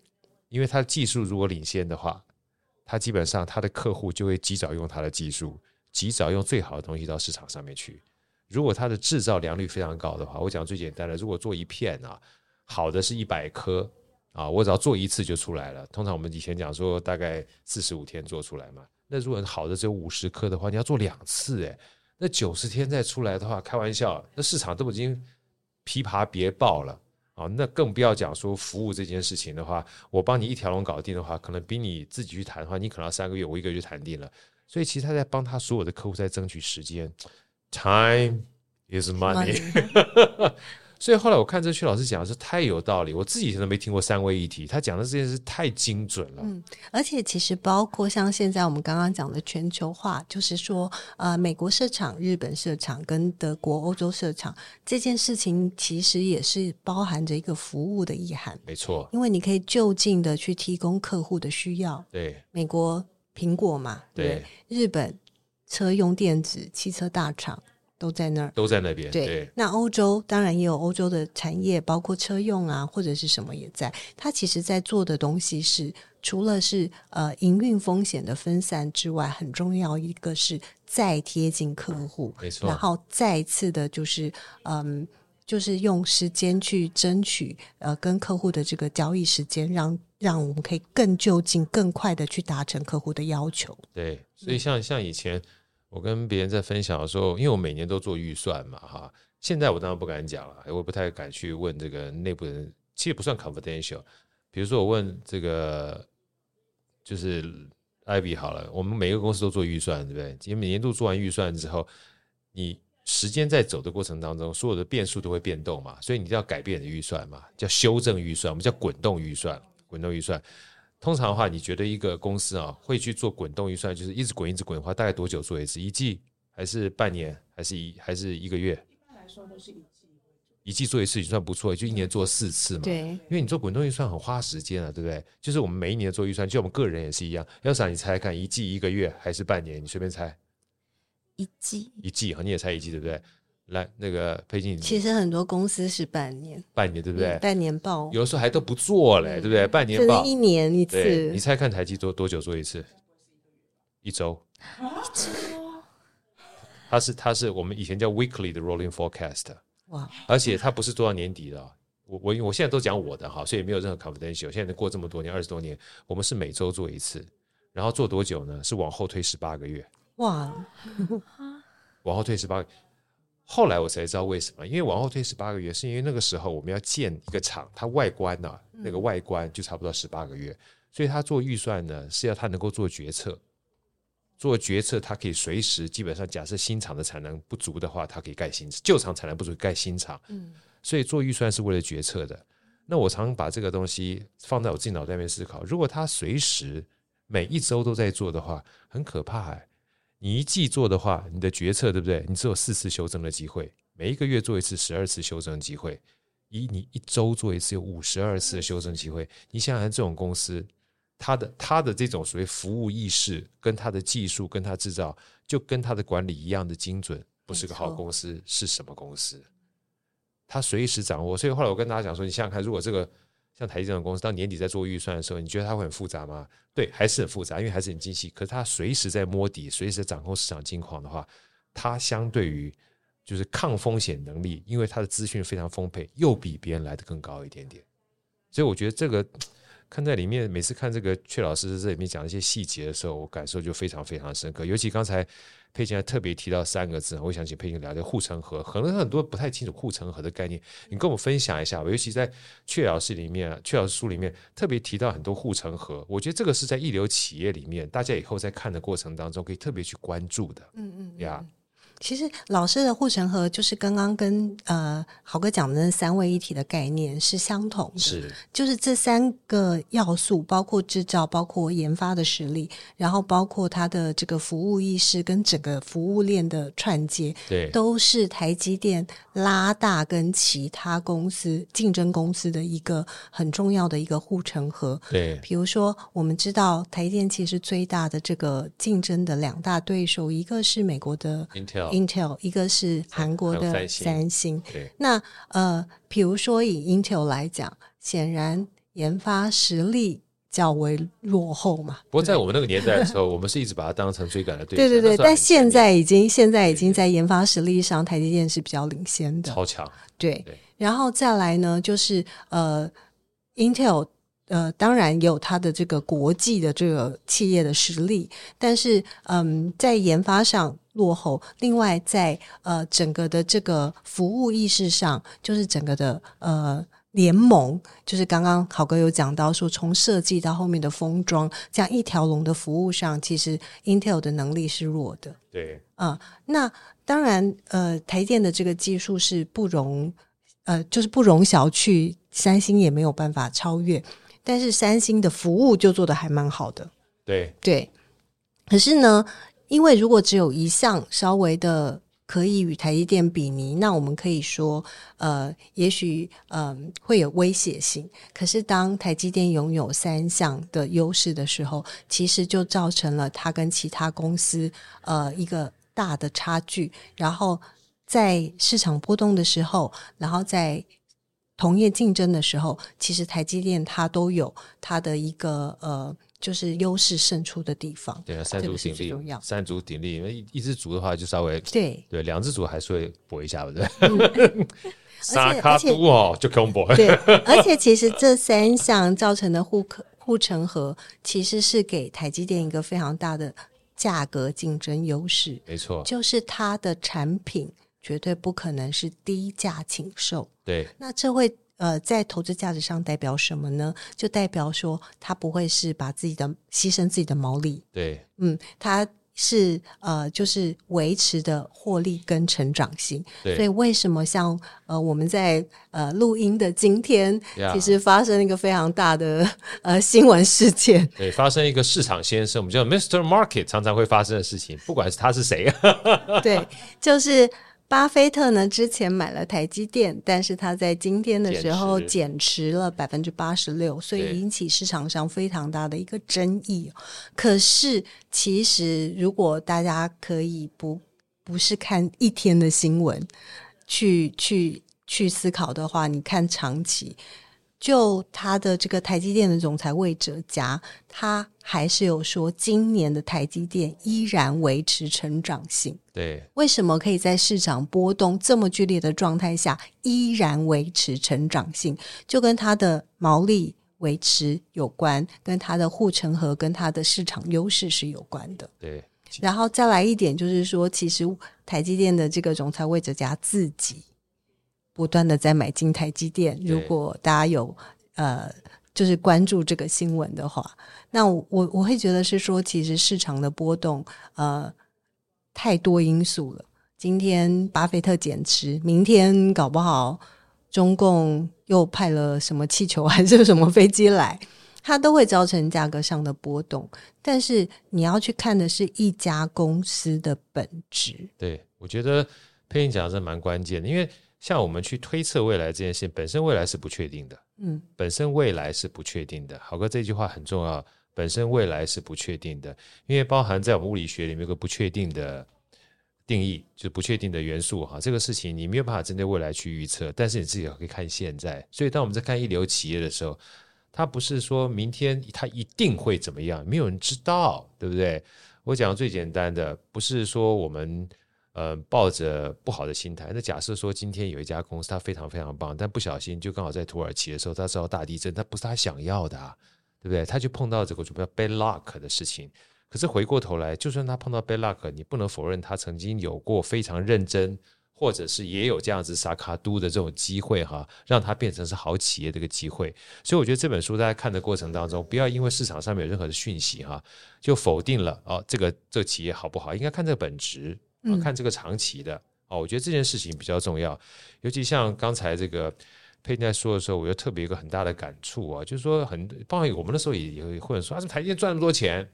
[0.50, 2.24] 因为他的技术如果领先的话。
[2.88, 5.60] 他基本上，他的客户就会及早用他的技术，
[5.92, 8.02] 及早用最好的东西到市场上面去。
[8.48, 12.18] 如果他的制造良率非常高的话，我讲最简单的，如果做一片啊，
[12.64, 13.92] 好的是一百颗
[14.32, 15.86] 啊，我只要做一次就出来了。
[15.88, 21.78] 通常我们以前讲说大概四十五天做出来嘛，那如果好的只有五十颗的话，你要做两次诶，
[22.18, 25.22] 那九十天再出来的话，开玩笑，那市场都已经
[25.84, 26.98] 琵琶别抱了。
[27.38, 34.30] 啊，那更不要讲说服务这件事情的话，我帮你一条龙搞定的话，可能比你自己去谈的话，你可能要三个月，我一个月就谈定了。
[34.66, 37.14] 所以其实他在帮他所有的客户在争取时间
[37.70, 38.40] ，Time
[38.90, 39.62] is money。
[41.00, 46.42] 所以后来我看这薛老师讲的是太有道理，我自己以前都没听过三位一体，他讲的这件事太精准了。
[46.44, 54.56] 嗯，而且其实包括像现在我们刚刚讲的全球化，就是说呃，美国设厂、日本设厂跟德国、欧洲设厂
[54.86, 58.58] 这件事情，其实也是包含着一个服务的意涵。
[58.66, 62.04] 没错，因为你可以就近的去提供客户的需要。
[62.12, 63.06] 对，美国
[63.36, 65.18] 苹果嘛，对，对日本
[65.68, 67.62] 车用电子、汽车大厂。
[68.00, 69.10] 都在那儿，都在那边。
[69.12, 73.92] 对，对，那欧洲当然也有欧洲的产业，包括车用啊，或者是什么也在。
[74.16, 82.70] 它其实在做的东西是，除了是呃营运风险的分散之外，很重要一个是再贴近客户，没错。
[82.70, 84.32] 然后再次的就是
[84.64, 85.08] 嗯，
[85.46, 93.76] 就是用时间去争取呃跟客户的这个交易时间，让让我们可以更就近、更快的去达成客户的要求。
[93.94, 95.42] 对，所以像、嗯、像以前。
[95.90, 99.14] 我跟别人在分享的时候，因为我每年都做预算嘛，哈。
[99.40, 104.02] 现在我当然不敢讲了，我不太敢去问这个内部人，其实不算 confidential。
[104.50, 106.06] 比如说我问这个，
[107.04, 107.44] 就是
[108.06, 110.52] Ivy 好了，我们每个公司都做预算，对不对？
[110.52, 111.88] 因为每年度做完预算之后，
[112.52, 120.42] 你时间在走的过程当中，所有的变数都会变动嘛，所以你就要改变你的预算嘛，叫修正预算，我们叫滚动预算，滚动预算。
[121.00, 125.80] 通常的话，你觉得一个公司啊会去做滚动预算，就是一直滚一直滚的话，大概多久做一次？
[125.80, 127.40] 一季还是半年？
[127.56, 128.74] 还是一还是一个月？
[128.90, 130.08] 一般来说都是一季，
[130.64, 132.82] 一季做一次已经算不错，就一年做四次嘛。
[132.82, 135.24] 对，因为你做滚动预算很花时间啊，对不对？
[135.40, 137.46] 就是我们每一年做预算，就我们个人也是一样。
[137.62, 139.82] 要想你猜猜看，一季、一个月还是半年？
[139.82, 140.36] 你随便猜。
[141.36, 141.92] 一季。
[142.02, 143.22] 一季，你也猜一季，对不对？
[143.68, 147.34] 来，那个佩静，其实很多公司是半年，半年对不对？
[147.34, 149.68] 嗯、半年报有的时候还都不做嘞，嗯、对不对？
[149.68, 151.30] 半年报，一年一次。
[151.32, 152.84] 你猜看台积多多久做一次？
[154.02, 154.42] 一周。
[154.60, 154.62] 一
[155.14, 155.28] 周。
[156.90, 159.48] 它是它是我们以前叫 weekly 的 rolling forecast。
[159.88, 160.10] 哇！
[160.28, 161.62] 而且它不是做到年底的。
[162.06, 164.50] 我我我现在都讲我的哈，所以没有任何 confidential。
[164.50, 167.26] 现在过这么多年，二十多年，我们是每周做一次，
[167.74, 168.64] 然后做多久呢？
[168.64, 169.86] 是往后推十八个月。
[170.16, 170.54] 哇！
[172.04, 172.70] 往后推十八个月。
[173.50, 180.56] 后来我才知道为什么，因为往后推十八个月，是因为那个时候我们要建一个厂，它外观呢、啊，那个外观就差不多十八个月，
[180.92, 183.40] 所以他做预算呢是要他能够做决策，
[184.38, 192.46] 做决策他可以随时，基本上假设新厂的产能不足的话，他可以盖新，旧厂产能不足盖新厂，嗯，所以做预算是为了决策的。
[192.86, 196.86] 那我常把这个东西放在我自己脑袋里面思考，如果他随时
[197.28, 199.68] 每一周都在做的话，很可怕哎。
[200.20, 202.26] 你一季做的话，你的决策对不对？
[202.28, 206.00] 你只有四次修正的机会，每一个月做一次，十二次修正的机会。
[206.50, 209.28] 以你一周做一次，有五十二次的修正机会。
[209.52, 210.66] 你想想看，这种公司，
[211.18, 219.44] 它的它的这种所谓服务意识，跟它的技术，跟它制造，就跟它的管理一样的精准，不是个好公司，是什么公司？
[220.48, 221.38] 它随时掌握。
[221.38, 223.10] 所以后来我跟大家讲说，你想想看，如果这个。
[223.58, 226.48] 像台积这种公司，到年底在做预算的时候，你觉得它会很复杂吗？
[226.74, 228.30] 对，还是很复杂，因为还是很精细。
[228.30, 231.28] 可是它随时在摸底，随时在掌控市场境况的话，
[231.74, 232.72] 它相对于
[233.26, 237.84] 就是抗风险能力，因为它的资讯非常丰沛，又比别人来得更高一点点。
[238.52, 239.26] 所以我觉得这个
[239.90, 245.28] 看在里面，每次看这个阙老师在这里面讲一些细节的时候，我感受就非常非常深刻，尤其刚才。
[245.78, 248.64] 佩琴还特别提到三个字，我想请佩琴聊聊护城河。
[248.64, 250.60] 可能很多不太清楚护城河的概念，
[250.90, 251.90] 你跟我们分享一下吧。
[251.92, 252.28] 尤其在
[252.66, 260.68] 雀老师里面，雀老师书里面特别提到很多护城河，我觉得这个是在一流企业里面，大家以后在看的过程当中可以特别去关注的。
[260.74, 261.46] 嗯嗯呀。
[261.46, 261.57] Yeah
[262.00, 285.00] 其实老师的护城河就是刚刚跟呃豪哥讲的那三位一体的概念是相同的，是就是这三个要素，包括制造，包括研发的实力，然后包括它的这个服务意识跟整个服务链的串接，对，都是台积电拉大跟其他公司竞争公司的一个很重要的一个护城河。
[285.10, 291.87] 对，比如说我们知道台积电其实最大的这个竞争的两大对手，一个是美国的 Intel。
[291.92, 302.00] Intel 一个是韩国的三星，对，那呃，比如说以 Intel 来讲，显然研发实力较为落后嘛。
[302.10, 304.88] 不过在我们那个年代的时候， 我们是一直把它当成追赶的对象。
[304.88, 309.90] 对对对，但现在已经现在已经在研发实力上，台积电是比较领先的，超强。
[310.18, 310.44] 对，
[310.78, 312.90] 然后再来呢，就是呃
[313.56, 314.08] ，Intel。
[314.50, 321.42] 呃，当然有它的这个国际的这个企业的实力，但是嗯，在研发上落后。
[321.60, 335.34] 另外在，在呃整个的这个服务意识上，就是整个的呃联盟，就是刚刚好哥有讲到说，从设计到后面的封装，这样一条龙的服务上，其实 Intel 的能力是弱的。
[335.50, 336.72] 对，啊、呃，那
[337.06, 340.12] 当然，呃，台电的这个技术是不容。
[340.68, 344.04] 呃，就是不容小觑，三星也没有办法超越。
[344.44, 346.92] 但是三星的服务就做的还蛮好的，
[347.24, 347.90] 对对。
[348.68, 349.24] 可是呢，
[349.68, 354.84] 因为如果只有一项稍微的可以与台积电比拟，那我们可以说，
[355.16, 358.10] 呃，也许嗯、呃、会有威胁性。
[358.34, 364.70] 可是当台积电拥有三项的优势的时候，其实就造成了它跟其他公司
[365.02, 366.92] 呃一个大的差距。
[367.16, 367.58] 然后
[368.06, 370.84] 在市场波动的时候，然后在
[371.56, 378.22] 同业竞争的时候，其实台积电它都有它的一个呃，就是优势胜出的地方。
[378.26, 384.68] 对啊，三足鼎立，三足鼎立，因为一只足的话就稍微对对，两只足还是会搏一下，对不对？
[385.22, 386.86] 沙卡都哦，就恐怖。
[386.96, 387.10] 对，
[387.46, 393.54] 而且其实这三项造成的护可护城河，其实是给台积电一个非常大的
[393.96, 395.60] 价格竞争优势。
[395.66, 397.72] 没错，就是它的产品。
[398.00, 400.50] 绝对不可能是低价请售。
[400.64, 403.94] 对，那这会呃在投资价值上代表什么呢？
[404.16, 407.84] 就代表说他不会是把自己的牺牲自己的毛利。
[407.92, 409.08] 对，嗯，他
[409.40, 413.24] 是呃就是维持的获利跟成长性。
[413.44, 417.40] 对，所以为什么像呃我们在呃录音的今天.
[417.72, 419.48] 其实发生一个非常大的
[419.84, 421.08] 呃新闻事件。
[421.16, 423.22] 对，发生一个市场先生，我们叫 Mr.
[423.22, 425.72] Market，常常会发生的事情，不管是他是谁。
[426.42, 426.68] 对，
[427.00, 427.48] 就是。
[427.90, 436.92] 巴菲特呢，之前买了台积电，但是他在今天的时候减持了百分之八十六，所以引起市场上非常大的一个争议。
[437.34, 441.00] 可是，其实如果大家可以不
[441.46, 443.26] 不是看一天的新闻，
[443.88, 447.16] 去去去思考的话，你看长期。
[447.80, 455.98] 就他的这个台积电的总裁魏哲家，他还是有说，今年的台积电依然维持成长性。
[456.12, 461.96] 对，为什么可以在市场波动这么剧烈的状态下依然维持成长性？
[462.28, 468.68] 就跟他的毛利维持有关，跟他的护城河跟他的市场优势是有关的。
[468.80, 469.04] 对，
[469.40, 471.24] 然后再来一点，就是说，其实
[471.64, 474.04] 台积电的这个总裁魏哲家自己。
[474.98, 477.78] 不断的在买进台积电，如果大家有
[478.16, 478.52] 呃，
[478.96, 480.76] 就是关注这个新闻的话，
[481.12, 484.74] 那我我会觉得是说，其实市场的波动呃
[485.54, 486.66] 太多因素了。
[486.98, 490.20] 今天巴菲特减持，明天搞不好
[490.72, 494.40] 中共又派了什么气球还是什么飞机来，
[494.82, 496.90] 它都会造成价格上的波动。
[497.22, 501.30] 但是你要去看的是一家公司的本质。
[501.38, 502.26] 对，我觉得
[502.68, 504.10] 佩颖讲的是蛮关键的，因为。
[504.40, 507.40] 像我们去推测未来这件事，本身未来是不确定的。
[507.58, 509.60] 嗯，本身未来是不确定的。
[509.60, 512.76] 好哥这句话很重要，本身未来是不确定的，
[513.08, 515.46] 因为包含在我们物理学里面有个不确定的
[516.28, 518.00] 定义，就是不确定的元素哈。
[518.00, 521.66] 这个事情你没有办法针对未来去预测，但是你自己也可以看现在。
[521.72, 523.38] 所以当我们在看一流企业的时候，
[523.92, 528.24] 它不是说明天它一定会怎么样，没有人知道，对不对？
[528.64, 531.10] 我讲最简单的，不是说我们。
[531.58, 533.32] 呃，抱着不好的心态。
[533.34, 539.58] 那假设说今天有一家公司，它非常非常棒，但不小心就刚好在土耳其的时候，它遭到大地震，它不是他想要的啊，
[540.00, 540.24] 对不对？
[540.24, 542.52] 他就碰到这个什么 bad luck 的事情。
[542.90, 547.58] 可是回过头来，就算他碰到 bad luck，你不能否认他曾经有过非常认真，
[547.92, 552.94] 或者是也有这样子撒卡都的这种机会哈，让他变成是好企业的一个机会。
[553.24, 557.04] 所以我觉得这本书大家看的过程当中，不要因为市场上面有任何的讯息哈，
[557.42, 559.74] 就否定了哦，这个这个企业好不好？
[559.74, 560.78] 应该看这个本质。
[561.16, 563.98] 看这个长期的哦，我觉得这件事情比较重要。
[564.42, 565.74] 尤其像刚才这个
[566.24, 572.10] 佩妮在说的时候，我又特别有一个很大的感触啊，就是说很，包括我们那时候也也会说，啊，这台积电赚那么多钱。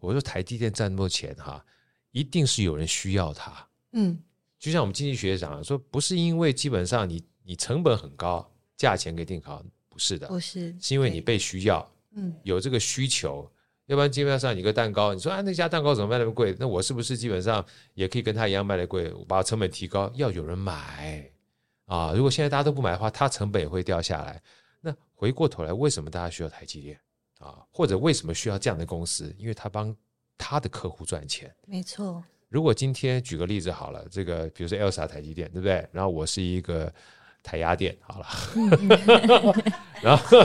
[0.00, 1.64] 我说台积电赚那么多钱哈，
[2.10, 3.68] 一定是有人需要它。
[3.92, 4.18] 嗯，
[4.58, 13.48] 就像我们经济学讲说，不是因为基本上你你成本很高，价钱给定高，不是的，不是，是因为你被需要，嗯，有这个需求。
[13.86, 16.56] 要不然基本上你个蛋糕，你说啊那家蛋糕怎么卖那么贵？
[16.58, 17.64] 那我是不是基本上
[17.94, 19.12] 也可以跟他一样卖的贵？
[19.12, 21.28] 我把成本提高，要有人买
[21.86, 22.12] 啊！
[22.14, 24.40] 如果现在大家都不买的话，它成本也会掉下来。
[24.80, 26.98] 那回过头来，为什么大家需要台积电
[27.40, 27.58] 啊？
[27.72, 29.34] 或者为什么需要这样的公司？
[29.36, 29.94] 因为他帮
[30.38, 31.52] 他的客户赚钱。
[31.66, 32.22] 没错。
[32.48, 35.86] 如果今天举个例子好了，这个比如说 Elsa 台积电，对不对？
[35.90, 36.90] 然后我是一个
[37.42, 38.26] 台压电，好了，
[40.00, 40.38] 然后。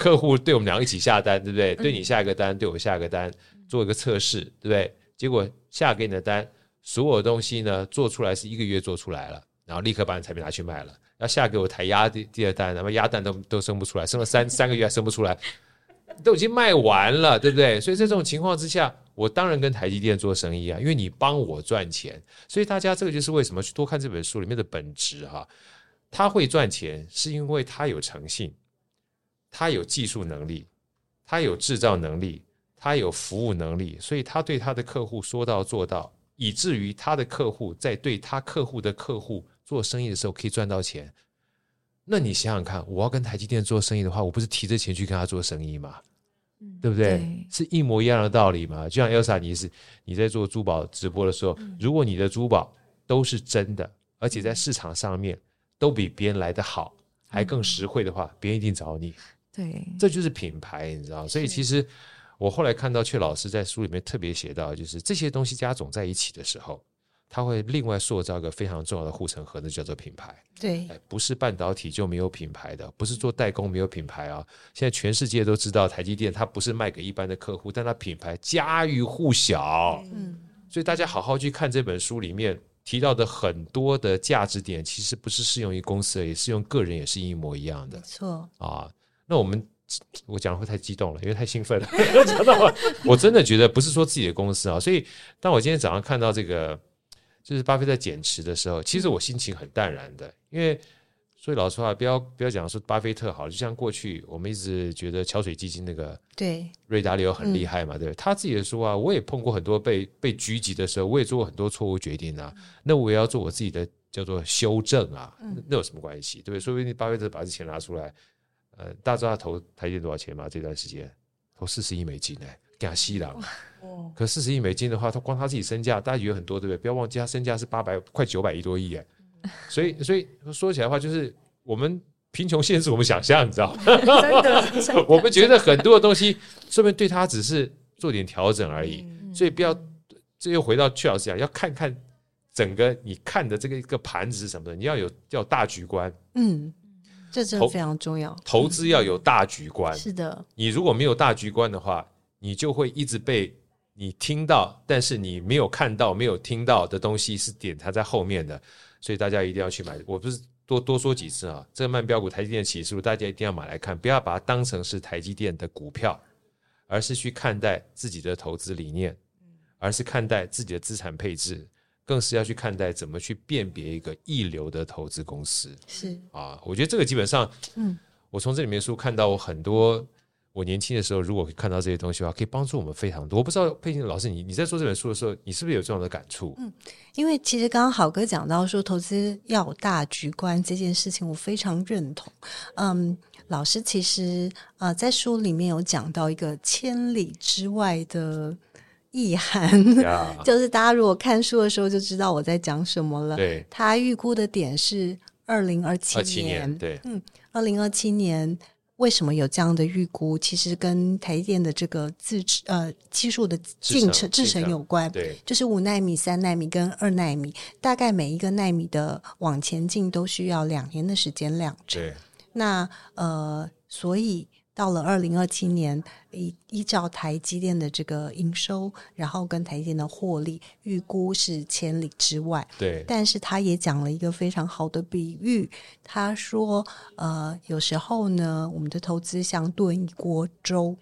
[0.00, 1.74] 客户对我们两个一起下单，对不对？
[1.74, 3.30] 对你下一个单，对我下一个单，
[3.68, 4.90] 做一个测试，对不对？
[5.14, 6.48] 结果下给你的单，
[6.80, 10.94] 所有东西呢做出来是一个月做出来了，然后立刻把你产品拿去卖了。
[11.18, 15.36] 要下给我台鸭第第二单，然后鸭蛋都都生不出来，生了三 三个月还生不出来，
[16.24, 17.78] 都已经卖完了，对不对？
[17.78, 22.18] 所以在这种情况之下，我当然跟台积电做生意啊，因为你帮我赚钱。
[22.48, 25.46] 所以大家这个就是为什么去多看这本书里面的本质哈。
[26.10, 28.52] 他会赚钱，是因为他有诚信，
[29.50, 30.66] 他有技术能力，
[31.26, 32.42] 他有制造能力，
[32.76, 41.12] 他有服务能力，所以他对他的客户说到做到，以至于他的客户在对他客户的客户做生意的时候可以赚到钱。
[42.04, 46.00] 那你想想看，我要跟台积电做生意的话，我不是提着钱去跟他做生意吗？
[46.60, 47.18] 嗯、对不对？
[47.18, 48.88] 对，是一模一样的道理嘛。
[48.88, 49.70] 就像 Elsa，你是
[50.04, 52.74] 你在做珠宝直播的时候，嗯、如果你的珠宝
[53.06, 55.38] 都是真的，而且在市场上面
[55.78, 56.92] 都比别人来的好，
[57.28, 59.14] 还更实惠的话，别人一定找你。
[59.60, 61.28] 对，这就是品牌，你知道。
[61.28, 61.86] 所以其实
[62.38, 66.82] 我后来看到阙老师在书里面特别写到，就是这些东西加总在一起的时候。
[67.32, 70.36] 它会另外塑造一个非常重要的护城河，那叫做品牌。
[70.58, 74.44] 对，不是半导体就没有品牌的，不是做代工没有品牌啊。
[74.74, 80.02] 现在全世界都知道台积电，它不是卖给一般的客户，但它品牌家喻户晓。
[80.12, 87.96] 嗯，所以大家好好去看这本书里面提到的很多的价值点，其实不是适用于公司，也适用个人，也是一模一样的。
[87.98, 88.90] 没错啊，
[89.30, 89.66] 那我们
[90.26, 91.86] 我讲的会太激动了，因为太兴奋了。
[92.26, 92.74] 知道吗？
[93.06, 95.06] 我真的觉得不是说自己的公司啊，所以
[95.40, 96.78] 当我今天早上看到这个。
[97.42, 100.78] 就是巴菲特减持的时候，其实我心情很淡然的，因为
[101.34, 112.54] 所以老实话，不要不要讲说巴菲特好，就像过去我们一直觉得桥水基金那个对瑞达利欧很厉害嘛，对，对、嗯、他自己也说啊，我也碰过很多被被狙击的时候，我也做过很多错误决定啊，
[112.84, 116.42] 那我也要做我自己的叫做修正啊，那，那有什么关系？
[116.42, 116.60] 对不对？
[116.60, 118.14] 说不定巴菲特把这钱拿出来，
[118.80, 120.48] 呃，大家知道他投台积多少钱吗？
[120.48, 121.10] 这段时间
[121.54, 122.58] 投四十亿美金呢、欸。
[122.80, 123.38] 亚西郎，
[124.16, 126.78] 可四十亿美金的话，他光他自己身价，大家以为很多，对不对？
[126.78, 129.06] 不要忘记他身价是八百快九百亿多亿， 哎，
[129.68, 132.00] 所以所以说起来的话，就是我们
[132.30, 133.82] 贫穷限制我们想象，你知道吗？
[133.84, 136.38] 真的， 我们觉得很多的东西，
[136.70, 139.78] 说明对他只是做点调整而已，所以不要。
[140.38, 141.94] 这又回到阙老师讲，要看看
[142.54, 146.72] 整个你看的这个一个盘子是什么的，你要有要有大局观，嗯，
[147.32, 148.34] 这真的非常重要。
[148.44, 152.06] 投资要有大局观，是的，你如果没有大局观的话。
[152.42, 153.54] 你就会一直被
[153.92, 158.58] 你听到，但是你没有看到、没有听到的东西是点它在后面的，
[158.98, 160.00] 所以大家一定要去买。
[160.06, 166.18] 我不是多多说几次啊，这个慢标股台积电启示录，大家一定要买来看，不要把它当成是台积电的股票，
[166.86, 169.14] 而是去看待自己的投资理念，
[169.76, 171.68] 而是看待自己的资产配置，
[172.10, 175.72] 更是要去看待怎么去辨别一个一流的投资公司。
[175.86, 177.96] 是啊，我觉得这个基本上， 嗯，
[178.30, 180.04] 我从这里面书看到我很多。
[180.52, 183.38] 我年轻的时候，如果看到这些东西的话，可以帮助我们非常多。
[183.38, 186.56] 我不知道佩卿老师，你你在做这本书的时候，你是不是有这样的感触？
[186.58, 186.72] 嗯，
[187.14, 192.32] 因为其实刚刚好哥讲到说，投资要有大局观这件事情，我非常认同。
[192.74, 198.54] 嗯，老师其实呃在书里面有讲到一个千里之外的
[199.10, 199.70] 意涵.
[200.44, 203.36] 就是大家如果看书的时候就知道我在讲什么了。
[203.36, 207.20] 对，他预估的点是二零二七年，对，嗯，
[207.52, 208.58] 二零二七年。
[208.96, 210.38] 为什么有这样的预估？
[210.38, 215.10] 其实跟台积电的这个自呃技术的进程制程有关。
[215.10, 217.50] 对，就是五纳米、三纳米跟二纳米，
[217.80, 222.02] 大概每一个纳米的往前进都需要两年的时间量产。
[222.02, 222.14] 对，
[222.52, 224.46] 那呃，所以。
[224.74, 232.66] 到了二零二七年，依依照台积电的这个营收，然后跟台积电的获利预估是千里之外。
[232.78, 235.68] 对，但是他也讲了一个非常好的比喻，
[236.02, 240.96] 他说：呃，有时候呢，我们的投资像炖一锅粥，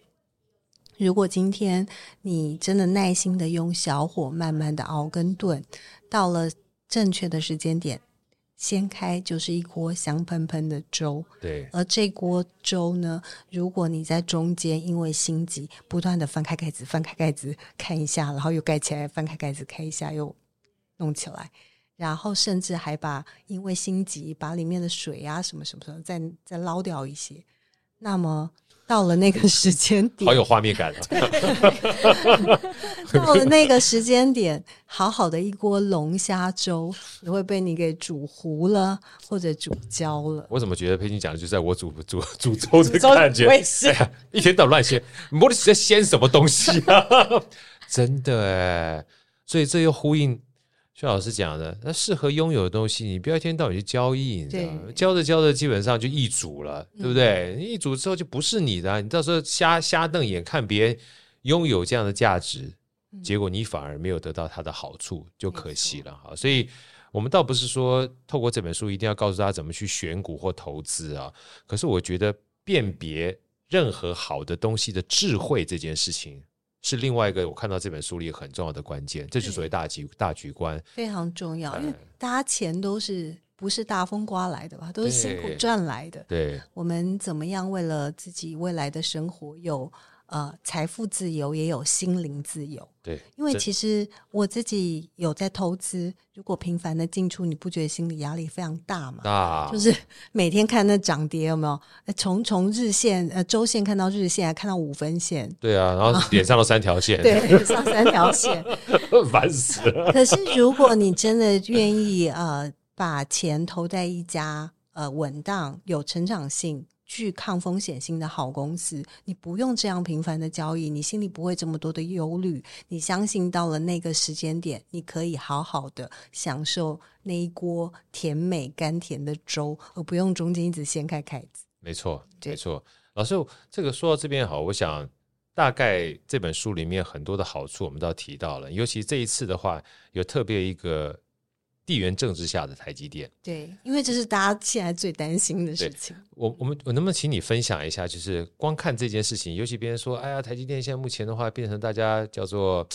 [0.97, 1.87] 如果今天
[2.23, 5.63] 你真的耐心的用小火慢慢的熬跟炖，
[6.11, 6.51] 到了
[6.89, 8.01] 正确的时间点。
[8.59, 11.67] 掀开就是一锅香喷喷的粥，对。
[11.73, 20.35] 而这锅粥呢，如果你在中间因为心急，不断的翻开盖子，翻开盖子看一下，然后又盖起来，翻开盖子看一下，又
[20.97, 21.51] 弄起来，
[21.97, 27.43] 然后甚至还把因为心急把里面的水啊什么什么什么再再捞掉一些，
[27.99, 28.51] 那么。
[28.89, 30.97] 到了那个时间点，好有画面感啊！
[33.13, 40.47] 到了那个时间点，好好的一锅龙虾粥也会被你给煮糊了，或者煮焦了。
[40.49, 43.47] 我怎么觉得佩君讲的就是在我煮煮煮粥的感觉？
[43.47, 43.59] 哎
[43.93, 47.07] 呀，一天到晚乱掀，摸的是在掀什么东西啊？
[47.91, 49.05] 真的哎，
[49.45, 50.41] 所以这又呼应。
[50.99, 54.81] 阙老师讲的，那适合拥有的东西，你不要一天到晚去交易，你知道吗？
[54.87, 57.55] 对交着交着，基本上就易主了，对不对？
[57.55, 60.99] 嗯、易主之后就不是你的、啊，你到时候瞎瞎瞪眼看别人
[61.43, 62.75] 拥有这样的价值，
[63.13, 66.35] 嗯、结果你反而没有得到它的好处，就可惜了哈。
[66.35, 66.69] 所以，
[67.13, 71.33] 我们倒不是说透过这本书一定要告诉大家怎么去选股或投资啊，
[71.65, 72.35] 可是我觉得
[72.65, 73.39] 辨别
[73.69, 76.43] 任何好的东西的智慧这件事情。
[76.83, 81.79] 是另外一个我看到这本书里很重要的关键，这就是所谓大局大局观，非常重要。
[81.79, 84.93] 因为大家钱都是不是大风刮来的吧？
[84.93, 86.25] 都是辛苦赚来的。
[86.29, 89.93] 对，我们怎么样为了自己未来的生活有
[90.29, 92.87] 呃财富自由，也有心灵自由？
[93.03, 99.21] 对，因为其实我自己有在投资，如果频繁的进出，你不觉得心理压力非常大吗？
[99.25, 99.95] 大，就是
[100.33, 101.81] 每天看那涨跌有没有？
[102.15, 105.51] 从从日线呃周线看到日线，还看到五分线。
[105.59, 108.65] 对啊，然后脸上都三条线，对，上三条线，
[109.33, 110.13] 烦死了。
[110.13, 116.85] 可是如果你真的愿意呃把钱投在一家呃稳当有成长性。
[117.09, 122.63] 具抗风险性的好公司，你不用这样频繁的交易，你心里不会这么多的忧虑。
[122.87, 131.65] 你相信到了那个时间点，你可以好好的享受那一锅甜美甘甜的粥，而不用中间一直掀开盖子。
[131.81, 132.85] 没错，没错。
[133.15, 133.35] 老师，
[133.71, 135.09] 这个说到这边好，我想
[135.55, 139.83] 大概这本书里面很多的好处我们都提到了，尤其这一次的话，
[140.13, 141.19] 有特别一个。
[141.89, 146.15] 地缘政治下的台积电，对，因为这是大家现在最担心的事情。
[146.35, 148.07] 我我们我能不能请你分享一下？
[148.07, 152.87] 就是光看这件事情，尤其别人说，哎呀，台积电现在目前的话，变成大家叫做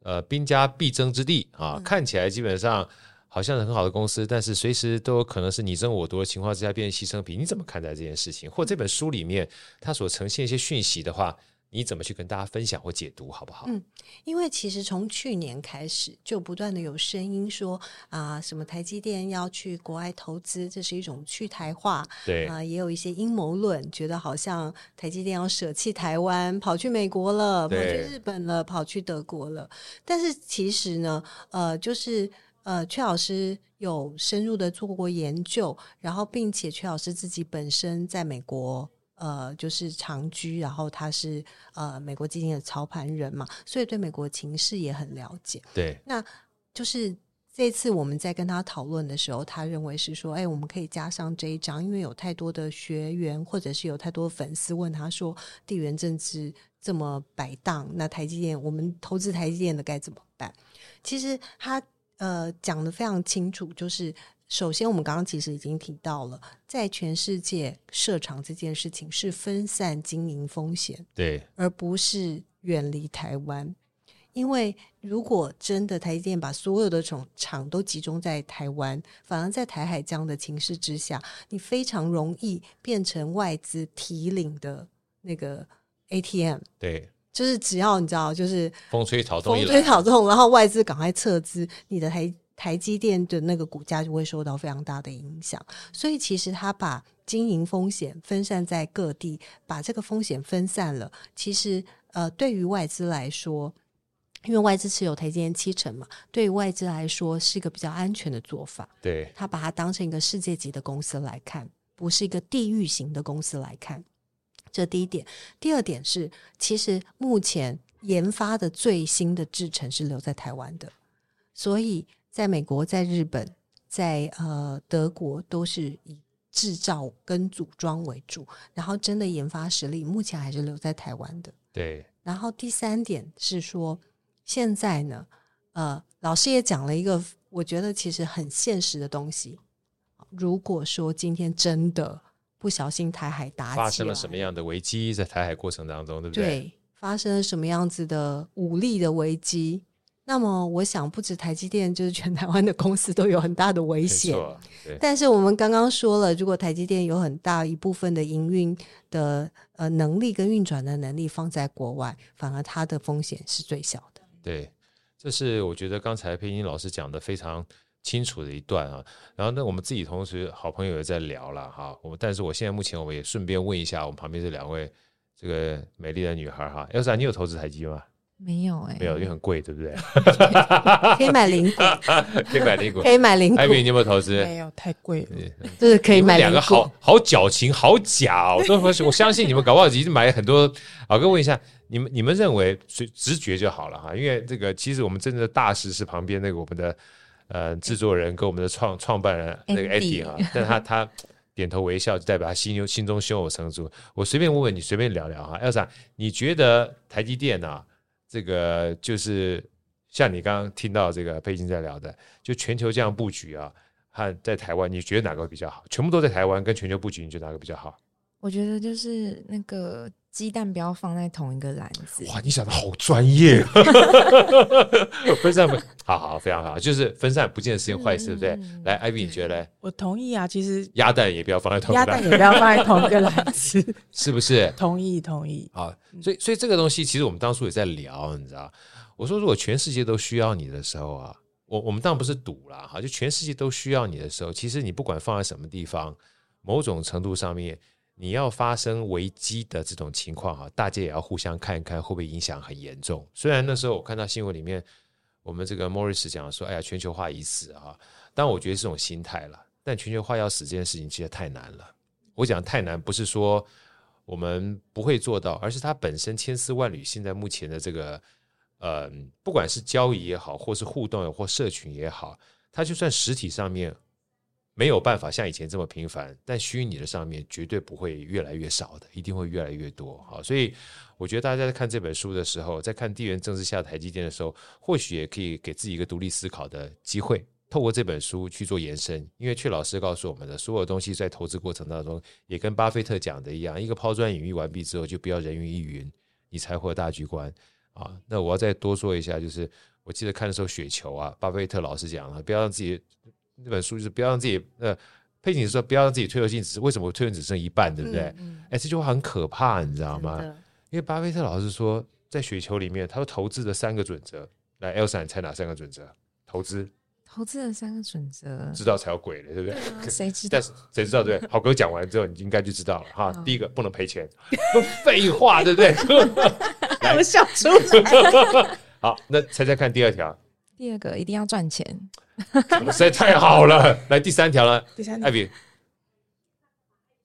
[0.00, 2.88] 呃兵家必争之地啊，嗯、看起来基本上
[3.28, 7.38] 好像是很好的公司，但是随时都有可能是你争我夺的情况之下变成牺牲品。
[7.38, 8.50] 你怎么看待这件事情？
[8.50, 9.48] 或这本书里面
[9.80, 11.38] 它所呈现一些讯息的话？
[11.74, 13.64] 你怎么去跟大家分享或解读，好不好？
[13.66, 13.82] 嗯，
[14.24, 22.06] 因为其实从去年开始就不断的有声音说啊、呃，什么台积电要去国外投资，这是一种去台化。
[22.26, 29.68] 对啊、呃，也有一些阴谋论，觉得好像台积电要舍弃台湾，跑去美国了，跑去日本了，跑去德国了。
[30.04, 32.30] 但是其实呢，呃，就是
[32.64, 38.90] 呃，阙老师有深入的做过研究，然后并且阙老师自己本身在美国。
[39.22, 41.44] 呃，就是长居，然后他是
[41.74, 45.62] 呃美国基金的操盘人嘛，所以对美国情势也很了解。
[45.72, 46.20] 对，那
[46.74, 47.16] 就是
[47.54, 60.52] 这次我们在跟他讨论的时候，他认为是说，哎，我们可以加上这一章，因为有太多的学员或者是有太多粉丝问他说，地缘政治这么摆荡，那台积电，我们投资台积电的该怎么办？
[61.04, 61.80] 其实他
[62.16, 64.12] 呃讲得非常清楚，就是。
[64.48, 66.38] 首先，我们刚刚其实已经提到了，
[66.68, 73.74] 在全世界设厂这件事情是分散经营风险，对，而不是远离台湾。
[74.34, 84.86] 因为如果真的台积电把所有的厂厂都集中在台湾，反而在台海这样的情势之下，你非常容易变成外资提领的
[85.22, 85.66] 那个
[86.10, 86.58] ATM。
[86.78, 92.32] 对，就是只要你知道，就是风吹草动，风吹草动，然后外资赶快撤资，你的台。
[92.54, 101.10] 台积电的那个股价就会受到非常大的影响，所以其实他把经营风险分散在各地，把这个风险分散了。
[101.34, 101.82] 其实，
[102.12, 103.72] 呃，对于外资来说，
[104.44, 108.88] 因为外资持有台积电七成嘛，对于外资来说是一个比较安全的做法。
[109.00, 114.04] 对，他把它当成一个世界级的公司来看，不是一个地域型的公司来看。
[114.70, 115.26] 这第一点。
[115.58, 120.92] 第二点是，其实目前研发的最新的制程是留在台湾的，
[121.54, 122.06] 所以。
[122.32, 123.46] 在美国、在日本、
[123.86, 126.18] 在呃德国，都是以
[126.50, 131.52] 制造跟组装为主，然后真的研发实力目前还是留在台湾的。
[131.70, 132.04] 对。
[132.22, 133.98] 然后第三点是说，
[134.44, 135.26] 现在呢，
[135.72, 139.58] 呃，老师也讲了一个我觉得其实很现实的东西。
[140.30, 142.18] 如果说今天真的
[142.56, 146.44] 不小心台海打起来，发生了什么样的危机，在台海过程当中，对不对？
[146.44, 149.82] 对，发生了什么样子的武力的危机？
[150.24, 154.38] 那么，我想不止台积电，就是全台湾的公司都有很大的危险。
[155.00, 158.76] 但是我们刚刚说了，如果台积电有很大一部分的营运
[159.10, 164.22] 的呃能力跟运转的能力放在国外，反而它的风险是最小的。
[164.40, 164.70] 对，
[165.18, 167.66] 这是我觉得刚才佩英老师讲的非常
[168.04, 169.04] 清楚的一段啊。
[169.34, 171.98] 然后呢，我们自己同时好朋友也在聊了哈。
[172.00, 174.90] 我们但是我现在目前我们也顺便问一下我们旁边这两位
[175.36, 178.00] 这个美丽的女孩哈，Elsa，你有投资台积吗？
[178.44, 179.94] 没有哎、欸，没有，因为很贵，对不对？
[181.16, 181.82] 可以买零股，
[182.50, 183.56] 可以买零股，可以买零股。
[183.56, 184.32] 艾米，你有没有投资？
[184.44, 185.28] 没有，太贵了。
[185.78, 188.64] 就是可以买两个好好矫情，好假哦！
[188.66, 190.72] 都我相信你们搞不好已经买很多。
[191.08, 194.14] 老哥问一下，你们你们认为直直觉就好了哈？
[194.14, 196.96] 因为这个其实我们真正的大师是旁边那个我们的
[197.46, 201.08] 呃制作人跟我们的创创办人那个 Eddie 哈，但他他
[201.54, 203.88] 点头微笑，就代表他心心中胸有成竹。
[204.14, 205.86] 我随便问问你，随便聊聊哈，Elsa，
[206.16, 207.84] 你觉得台积电啊？
[208.32, 209.62] 这个就是
[210.08, 213.70] 像你刚刚听到这个佩金在聊的，就全球这样布局啊，
[214.08, 215.84] 和在台湾，你觉得哪个比较好？
[215.90, 217.98] 全部都在台湾，跟全球布局，你觉得哪个比较好？
[218.40, 222.24] 我觉得就是那个鸡蛋不要放在同一个篮子。
[222.28, 223.62] 哇，你想的好专业，
[225.42, 225.76] 分散不，
[226.06, 228.58] 好好，非常好，就是分散不见得是件坏事，对不对？
[228.84, 229.66] 来，艾比，你觉得呢？
[229.80, 234.72] 我同意啊，其实鸭蛋也不要放在同一个篮子，鸭蛋也不要放在同一个篮子， 是不是？
[234.74, 235.70] 同意，同意。
[235.74, 238.72] 好，所以，所以这个东西，其实我们当初也在聊，你知道，
[239.16, 241.36] 我说如果全世界都需要你的时候啊。
[241.66, 246.14] 我我们当然不是赌啦，哈，就全世界都需要你的时候，其实你不管放在什么地方，
[246.60, 247.78] 某种程度上面，
[248.22, 253.26] 你要发生危机的这种情况哈，大家也要互相看一看会不会影响很严重。
[253.34, 254.80] 虽然那时候我看到新闻里面，
[255.42, 257.98] 我们这个莫里斯讲说，哎呀，全球化已死啊，
[258.32, 259.60] 但我觉得这种心态了。
[259.82, 261.92] 但全球化要死这件事情其实太难了。
[262.36, 263.66] 我讲太难，不是说
[264.24, 267.02] 我们不会做到，而是它本身千丝万缕。
[267.02, 268.22] 现在目前的这个。
[268.78, 269.08] 呃，
[269.44, 272.36] 不管是交易也好，或是互动或社群也好，
[272.72, 273.94] 它就算实体上面
[274.74, 280.16] 没有办法像以前这么频繁，但虚拟的上面绝对不会越来越少的，一定会越来越多。
[280.28, 280.74] 好，所以
[281.18, 289.28] 我觉得大家在看这本书的时候，在看地缘政治下台积电的时候，或许也可以给自己一个独立思考的机会，透过这本书去做延伸。
[289.36, 296.10] 因为阙老师告诉我们的所有东西，在投资过程当中，也跟巴菲特讲的一样，一个抛砖引玉完毕之后，就不要人云亦云，
[296.48, 297.52] 你才获大局观。
[297.92, 299.70] 啊，那我要再多说一下，就是
[300.02, 302.98] 我记得看的时候，雪球啊，巴菲特老师讲了，不要让自己
[303.64, 304.96] 那本书就是不要让自己呃，
[305.42, 308.20] 佩锦说不要让自己退休金只为什么退休金只剩一半，对不对？
[308.20, 310.40] 哎、嗯嗯欸，这句话很可怕，你知道吗？
[310.90, 314.48] 因为巴菲特老师说，在雪球里面，他说投资的三个准则，
[314.78, 316.06] 来，Elsa，你猜哪三个准则？
[316.46, 316.86] 投资，
[317.26, 320.10] 投资的三个准则，知道才有鬼了，对不对？
[320.10, 320.52] 谁、啊、知道？
[320.52, 321.22] 但是谁知道？
[321.22, 323.32] 对，好哥讲完之后，你应该就知道了哈。
[323.44, 324.28] 第一个不能赔钱，
[325.02, 325.94] 废话，对不对？
[327.00, 328.78] 让我笑出来。
[329.00, 330.38] 好，那猜猜看第二条。
[330.76, 331.84] 第二个一定要赚钱，
[332.92, 333.98] 实在太好了。
[334.10, 334.84] 来第三条了。
[334.96, 335.48] 第三条，艾比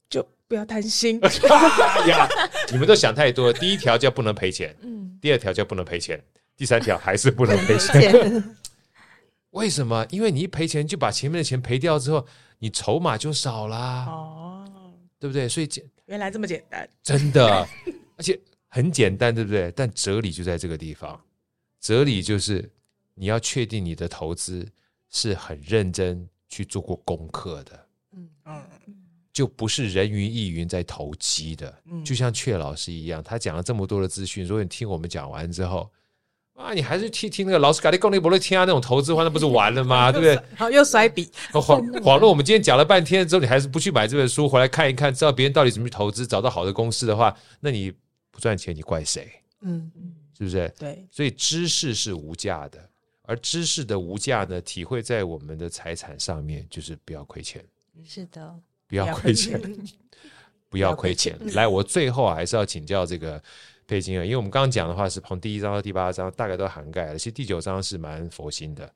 [0.09, 1.19] 就不要贪心。
[1.23, 2.27] 哎呀，
[2.71, 3.51] 你们都想太多。
[3.51, 6.23] 第一条叫不能赔钱，嗯，第二条叫不能赔钱，
[6.55, 8.43] 第三条还是不能赔钱。
[9.51, 10.05] 为什么？
[10.09, 12.25] 因为你一赔钱，就把前面的钱赔掉之后，
[12.59, 14.05] 你筹码就少啦。
[14.07, 14.65] 哦，
[15.19, 15.47] 对不对？
[15.47, 17.67] 所以简原来这么简单，真的，
[18.17, 18.39] 而且。
[18.69, 19.71] 很简单，对不对？
[19.75, 21.19] 但哲理就在这个地方。
[21.79, 22.69] 哲理就是
[23.15, 24.67] 你要确定你的投资
[25.09, 28.61] 是很认真去做过功课的，嗯嗯，
[29.33, 31.73] 就不是人云亦云在投机的。
[31.85, 35.89] 嗯，就像阙老师一样，他讲了这么多的资讯，如果你听我们讲完之后，
[36.53, 40.09] 啊，你还是听听那个老师咖喱公力伯乐天啊那种投资话，那不是完了吗？
[40.13, 40.57] 对不对？
[40.57, 42.29] 好，又甩笔， 恍恍若。
[42.29, 47.93] 我们今天讲了半天之后，你还是不去买这本书回来看一看，知道别人到底怎么去投资，找到好的公司的话，那你。
[48.29, 49.27] 不赚钱，你怪谁？
[49.61, 49.91] 嗯，
[50.37, 50.71] 是不是？
[50.77, 52.77] 对，所以知识是无价的，
[53.27, 57.61] 而知识的无价呢，体会在我们的财产上面，就是不要亏钱。
[58.05, 58.55] 是的，
[58.87, 59.61] 不要亏钱，
[60.69, 61.37] 不要亏钱。
[61.53, 63.43] 来，我最后还是要请教这个
[63.85, 67.17] 佩金啊，因为我们刚刚讲的话是从第一章到第八章，大概都涵盖了。
[67.17, 68.89] 其实第九章是蛮佛心的，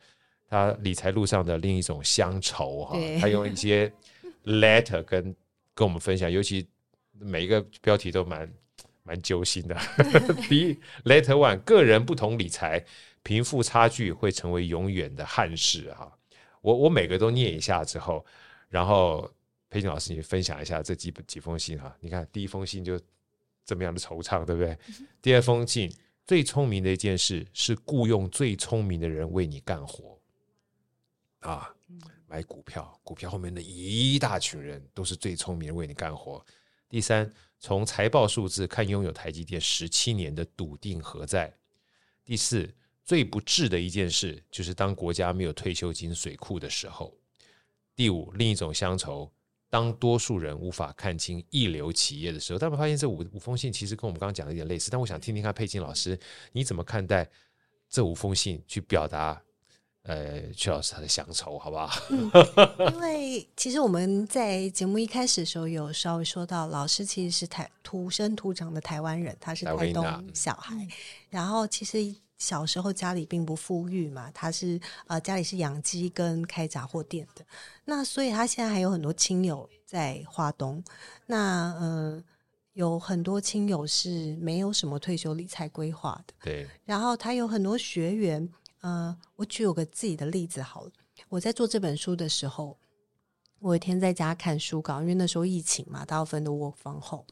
[0.47, 3.91] 他理财路上的另一种乡愁哈，他用一些
[4.45, 5.35] letter 跟
[5.75, 6.65] 跟我们分享，尤其
[7.19, 8.49] 每一个标题都蛮。
[9.03, 9.75] 蛮揪心的。
[10.47, 12.85] 第一，Letter One，个人不同理财，
[13.23, 16.11] 贫富差距会成为永远的憾事哈。
[16.61, 18.25] 我我每个都念一下之后，
[18.69, 19.29] 然后
[19.69, 21.95] 佩金老师你分享一下这几几封信哈。
[21.99, 22.99] 你看第一封信就
[23.65, 24.77] 这么样的惆怅，对不对？
[25.21, 25.91] 第二封信，
[26.25, 30.19] 最聪明的一件事是雇佣最聪明的人为你干活
[31.39, 31.73] 啊。
[32.27, 36.45] 买股票，股票后面的一大群人都是最聪明的为你干活。
[36.89, 37.31] 第三。
[37.63, 41.53] 从财报数字看，拥有台积电十七年的笃定何在？
[42.25, 42.67] 第四，
[43.11, 47.13] 最不智的一件事就是当国家没有退休金水库的时候。
[47.93, 49.29] 第五，另一种乡愁，
[49.69, 52.57] 当多数人无法看清一流企业的时候。
[52.57, 56.17] 他们发现这五五封信其实跟我们刚刚讲的有点类似，但我想听听看佩金老师
[56.53, 57.29] 你怎么看待
[57.89, 59.41] 这五封信，去表达。
[60.03, 61.91] 呃，曲老师他的乡愁，好不好？
[62.11, 62.31] 嗯，
[62.93, 70.87] 因为其实我们在节目一开始的时候有稍微说到，老师其实是台土生土长的台湾人，他是台东小孩。
[71.29, 71.99] 然后其实
[72.41, 77.45] 小时候家里并不富裕嘛，他是呃家里是养鸡跟开杂货店的。
[77.85, 80.83] 那所以他现在还有很多亲友在华东。
[81.27, 82.23] 那呃
[82.73, 86.33] 有很多亲友是没有什么退休理财规划的。
[86.41, 86.67] 对。
[86.83, 88.49] 然后他有很多学员。
[88.81, 90.91] 呃，我举有个自己的例子好了。
[91.29, 92.75] 我在做这本书的时候，
[93.59, 97.27] 我有一天在家看书稿，因为那时候疫情嘛，大部分都 work from home。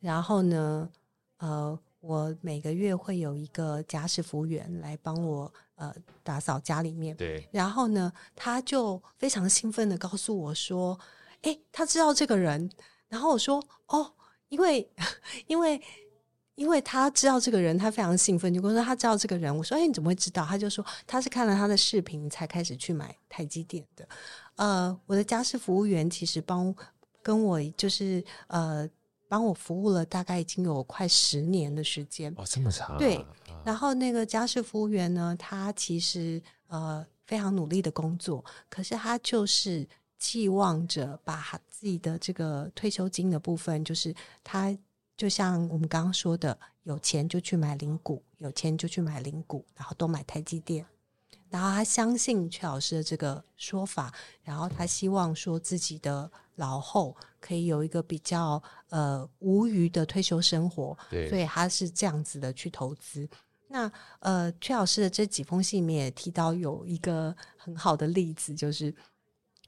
[0.00, 0.90] 然后呢，
[1.38, 7.14] 呃，我每个月会有一个家事服务员来帮我呃打扫家里面。
[7.16, 7.46] 对。
[7.52, 10.98] 然后呢，他就非常兴奋的告诉我说
[11.42, 12.70] ：“诶，他知道这个人。”
[13.08, 14.12] 然后我说：“哦，
[14.48, 14.90] 因为
[15.46, 15.80] 因为
[16.54, 19.54] 因为他知道这个人，他非常兴奋，就跟我说他知道这个人。
[19.54, 24.08] 我说：“哎，你怎么会知道？”他就说：“他是看了他的视频才开始去买台积电的。”
[24.56, 26.74] 呃，我的家事服务员其实帮
[27.22, 28.88] 跟我就是呃
[29.30, 32.98] 帮我服务了大概已经有快十年的时间哦，这么长啊。
[32.98, 33.24] 对，
[33.64, 44.12] 然后那个家事服务员呢，他其实呃非常努力的工作，可是他就是寄望着把他自己的这个退休金的部分，就是
[44.42, 44.76] 他
[45.16, 50.84] 就像我们刚刚说的，有钱就去买零股，有钱就去买零股，然后都买台积电。
[51.50, 63.28] 然后他相信阙老师的这个说法，然后他希望说自己的老后可以有一个比较呃无余的退休生活，对，所以他是这样子的去投资。
[63.66, 63.90] 那
[64.20, 68.94] 呃，阙老师的这几封信里面也提到有一个很好的例子，就是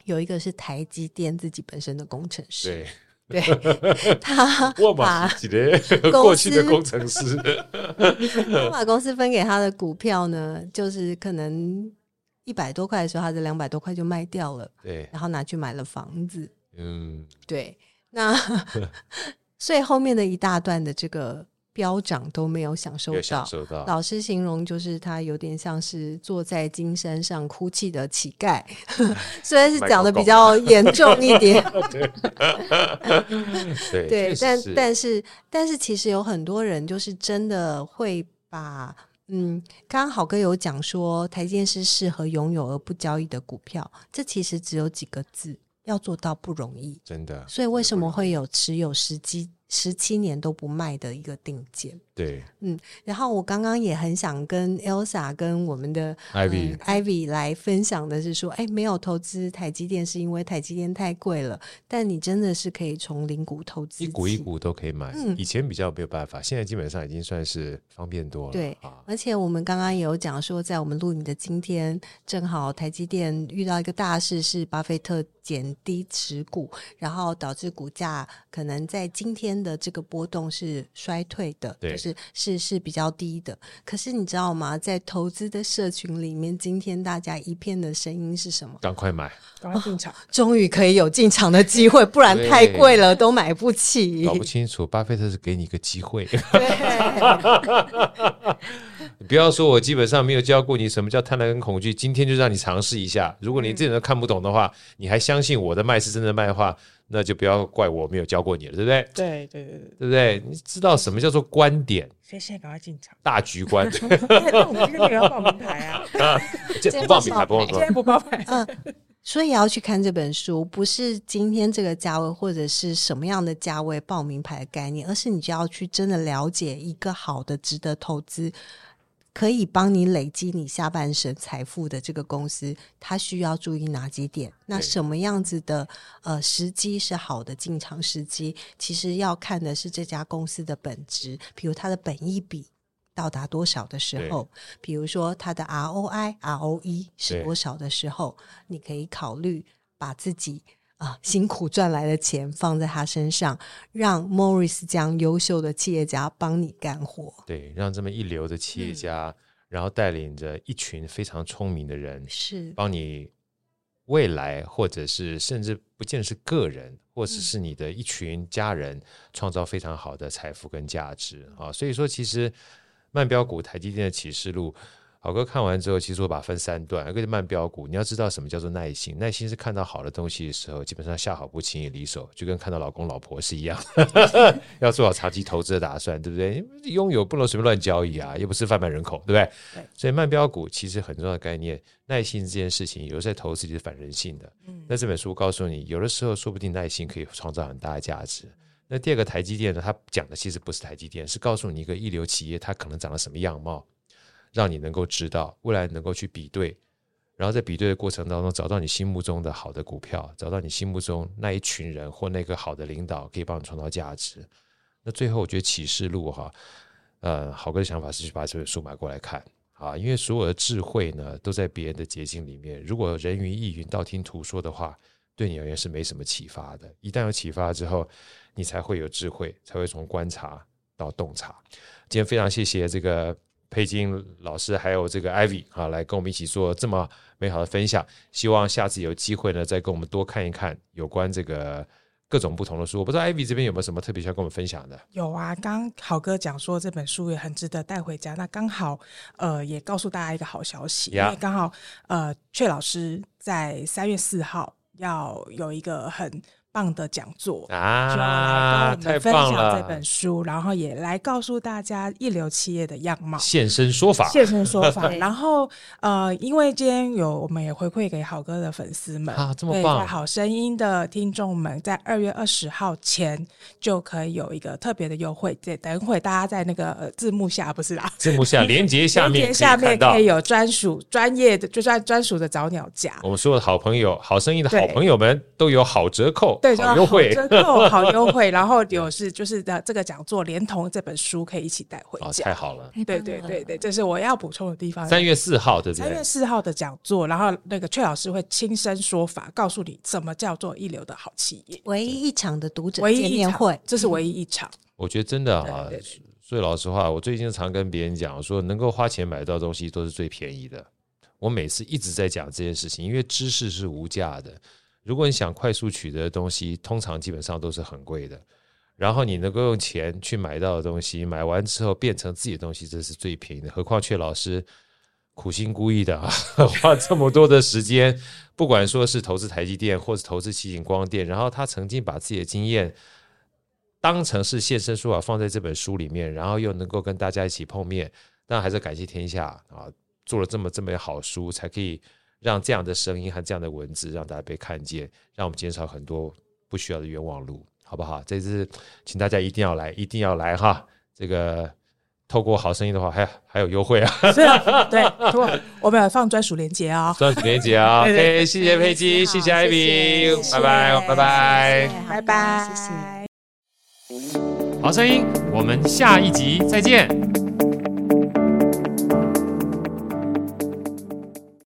[0.05, 2.87] 有一个是台积电自己本身的工程师。
[3.33, 3.41] 对。
[3.41, 5.29] 对， 他把
[6.13, 7.37] 过去的工程师，
[7.97, 11.91] 他把公司分给他的股票呢，就是可能
[12.45, 17.77] 一百多块的时候，他这两百多块就卖掉了，对，然后拿去买了房子，嗯，对，
[18.11, 18.37] 那
[19.59, 21.47] 所以后面的一大段的这个。
[21.73, 23.85] 飙涨都没有享受到，享受到。
[23.87, 28.63] 老师形容就是他有点像是坐在金山上哭泣的乞丐，
[29.43, 31.63] 虽然是讲的比较严重一点。
[33.91, 38.95] 对，对，但但是但是其实有很多人就是真的会把
[39.29, 47.43] 嗯，刚刚好哥有讲说台积电是适合拥有而不交易的股票，这其实只有几个字，要做到不容易，真的。
[47.49, 49.49] 所以为什么会有持有时机？
[49.75, 61.59] 十七年都不卖的一个定见，对，嗯，然后我刚刚也很想跟 Elsa 跟我们的 Ivy、呃、Ivy 来分享的是说，哎，没有投资台积电是因为台积电太贵了，
[61.89, 83.57] 但你真的是可以从零股投资，一股一股都可以买，嗯，以前比较没有办法，现在基本上已经算是方便多了，对，而且我们刚刚也有讲说，在我们录影的今天，正好台积电遇到一个大事，是巴菲特减低持股，然后导致股价可能在今天的这个波动是衰退的，对，就是是是比较低的。
[83.85, 84.77] 可是你知道吗？
[84.77, 88.79] 在投资的社群里面，今天大家一片的声音是什么？
[88.81, 94.25] 赶快买，赶快进场， 终于可以有进场的机会，不然太贵了都买不起。
[94.25, 96.29] 搞不清楚，巴菲特是给你一个机会。
[99.19, 103.37] 你 不要说我基本上没有教过你什么叫贪婪跟恐惧，今天就让你尝试一下。
[103.41, 106.77] 如果你这人都看不懂的话，你还相信我的卖是真的卖的话，
[107.13, 109.09] 那就不要怪我没有教过你了，对不对？
[109.15, 110.43] 对对对对，对不对？
[110.49, 112.09] 你知道什么叫做观点？
[112.23, 113.87] 所以现在赶快进场，大局观。
[114.29, 116.03] 那我们今天也要报名牌啊！
[116.19, 116.41] 啊，
[116.81, 118.45] 这不报名牌不报名牌，今天不报牌。
[118.49, 118.67] 嗯，
[119.23, 128.51] 所以也要去看这本书，不是今天这个价位或者是什么样的价位报名牌的概念，而是你就要去真的了解一个好的、值得投资。
[129.35, 134.53] 可以帮你累积你下半生财富的这个公司，它需要注意哪几点？
[134.67, 135.89] 那什么样子的
[136.23, 138.55] 呃时机是好的进场时机？
[138.79, 142.67] 其实要看的是这家公司的本质，比如它的本益比
[143.15, 144.49] 到达多少的时候，
[144.81, 149.65] 比如说它的 ROI、ROE 是多少的时候，你可以考虑
[149.97, 150.63] 把自己。
[151.03, 153.59] 啊，辛苦赚来的钱放在他身上，
[153.91, 157.35] 让 Morris 这样优秀的企业家帮你干活。
[157.45, 159.35] 对，让这么一流的企业家，嗯、
[159.69, 163.29] 然后带领着一群非常聪明的人，是帮你
[164.05, 171.73] 未来，或者是甚至不见得是个人，或者是你的一群家人，创造非常好的财富跟价值啊。
[171.73, 172.53] 所以说，其实
[173.11, 174.73] 曼标股台积电的启示录。
[175.25, 177.09] 好哥看完之后，其实我把它分三段。
[177.09, 179.17] 一个是慢标股，你要知道什么叫做耐心。
[179.21, 183.81] 耐心是看到好的东西的时候，基本上下好不轻易离手，就跟看到老公老婆是一样，
[184.83, 186.65] 要做好长期投资的打算，对不对？
[186.91, 189.49] 拥有不能随便乱交易啊，又不是贩卖人口，对不对？
[189.75, 189.87] 对。
[189.95, 194.53] 所以慢标股其实很重要的概念，耐心这件事情，有时候在投资里是反人性的。
[194.67, 194.85] 嗯。
[194.89, 198.53] 那这本书告诉你，有的时候说不定耐心可以创造很大的价值。
[198.89, 203.87] 那第二个台积电呢，它讲的其实不是台积电，是告诉你一个一流企业它可能长得什么样貌。
[204.53, 206.77] 让你能够知道未来能够去比对，
[207.37, 214.47] 然后在比对的过程当中找到你心目中的好的股票，找到你心目中那一群人或那个好的领导可以帮你创造价值。
[215.03, 216.53] 那最后我觉得启示录哈，
[217.21, 219.43] 呃，好哥的想法是去把这本书买过来看
[219.73, 222.83] 啊，因为所有的智慧呢都在别人的结晶里面。
[222.85, 224.97] 如果人云亦云、道听途说的话，
[225.35, 226.95] 对你而言是没什么启发的。
[227.01, 228.07] 一旦有启发之后，
[228.55, 230.63] 你才会有智慧，才会从观察
[230.97, 231.59] 到洞察。
[232.11, 233.35] 今天非常谢谢这个。
[233.73, 237.09] 佩金老师还有这个 Ivy 啊，来跟我们一起做这么
[237.39, 238.07] 美好的分享。
[238.31, 241.87] 希望下次有机会呢，再跟我们多看一看有关这个
[242.29, 242.99] 各种不同的书。
[242.99, 245.01] 我不知道 Ivy 这边有没有什么特别需要跟我们分享的？
[245.13, 248.35] 有啊，刚好哥讲说这本书也很值得带回家。
[248.35, 249.01] 那刚好
[249.39, 251.73] 呃，也告诉大家一个好消息.因为刚好
[252.09, 256.31] 呃，阙老师在三月四号要有一个很。
[256.73, 258.97] 棒的讲座啊！
[258.97, 265.07] 来跟我们分享这本书，然后也来告诉大家一流企业的样貌，现身说法，现身说法。
[265.21, 265.69] 然后
[266.01, 270.01] 呃，因为今天有我们也回馈给好哥的粉丝们啊，这么棒！
[270.01, 273.47] 在好声音的听众们，在二月二十号前
[273.79, 275.55] 就可以有一个特别的优惠。
[275.63, 283.13] 对，等会大家在那个字幕下不是啦，字幕下 连接下面，下面可以有专属专业的，就算专属的早鸟价。
[283.23, 286.59] 我们所有的好朋友，好声音的好朋友们都有好折扣。
[286.63, 292.27] 对，好优惠，折扣好优惠，然后有是就是的这个讲座，连同这本书可以一起带回家。
[292.27, 292.91] 哦，太好了！
[293.05, 295.07] 对对对对，这是我要补充的地方。
[295.09, 296.05] 三月四号对不对？
[296.05, 301.81] 三月四号的讲座，然后那个阙老师会亲身说法，告诉你什么叫做一流的好企业。
[301.85, 304.71] 唯一一场的读者见面会，这是唯一一场。
[304.95, 305.89] 我觉得真的啊，
[306.41, 310.87] 所以老实话，我最近常跟别人讲说，能够花钱买到东西都是最便宜的。
[311.41, 314.53] 我每次一直在讲这件事情，因为知识是无价的。
[315.03, 318.41] 如果你想快速取得的东西，通常基本上都是很贵的。
[318.95, 323.69] 然后你能够用钱去买到的东西，买完之后变成自己的东西，这是最便宜的。
[323.71, 324.65] 何况阙老师
[325.35, 326.31] 苦心孤诣的啊，
[326.81, 328.17] 花这么多的时间，
[328.55, 332.95] 不管说是投资台积电，或是投资奇景光电，然后他曾经把自己的经验
[334.01, 338.13] 当成是现身说法放在这本书里面，然后又能够跟大家一起碰面，
[338.47, 339.91] 但还是感谢天下啊，
[340.25, 342.01] 做了这么这么好书，才可以。
[342.43, 346.35] 让这样的声音和这样的文字让大家被看见，让我们减少很多
[346.69, 348.21] 不需要的冤枉路，好不好？
[348.27, 348.69] 这次
[349.05, 350.85] 请大家一定要来，一定要来哈！
[351.15, 351.71] 这个
[352.27, 354.11] 透过好声音的话，还还有优惠啊！
[354.33, 355.05] 是啊，对，
[355.81, 362.91] 我们要放专属链接啊，专属链接啊！OK，谢谢佩姬，谢谢艾比拜拜，拜拜，拜拜，谢谢。
[364.83, 367.52] 好声音，我们下一集再见。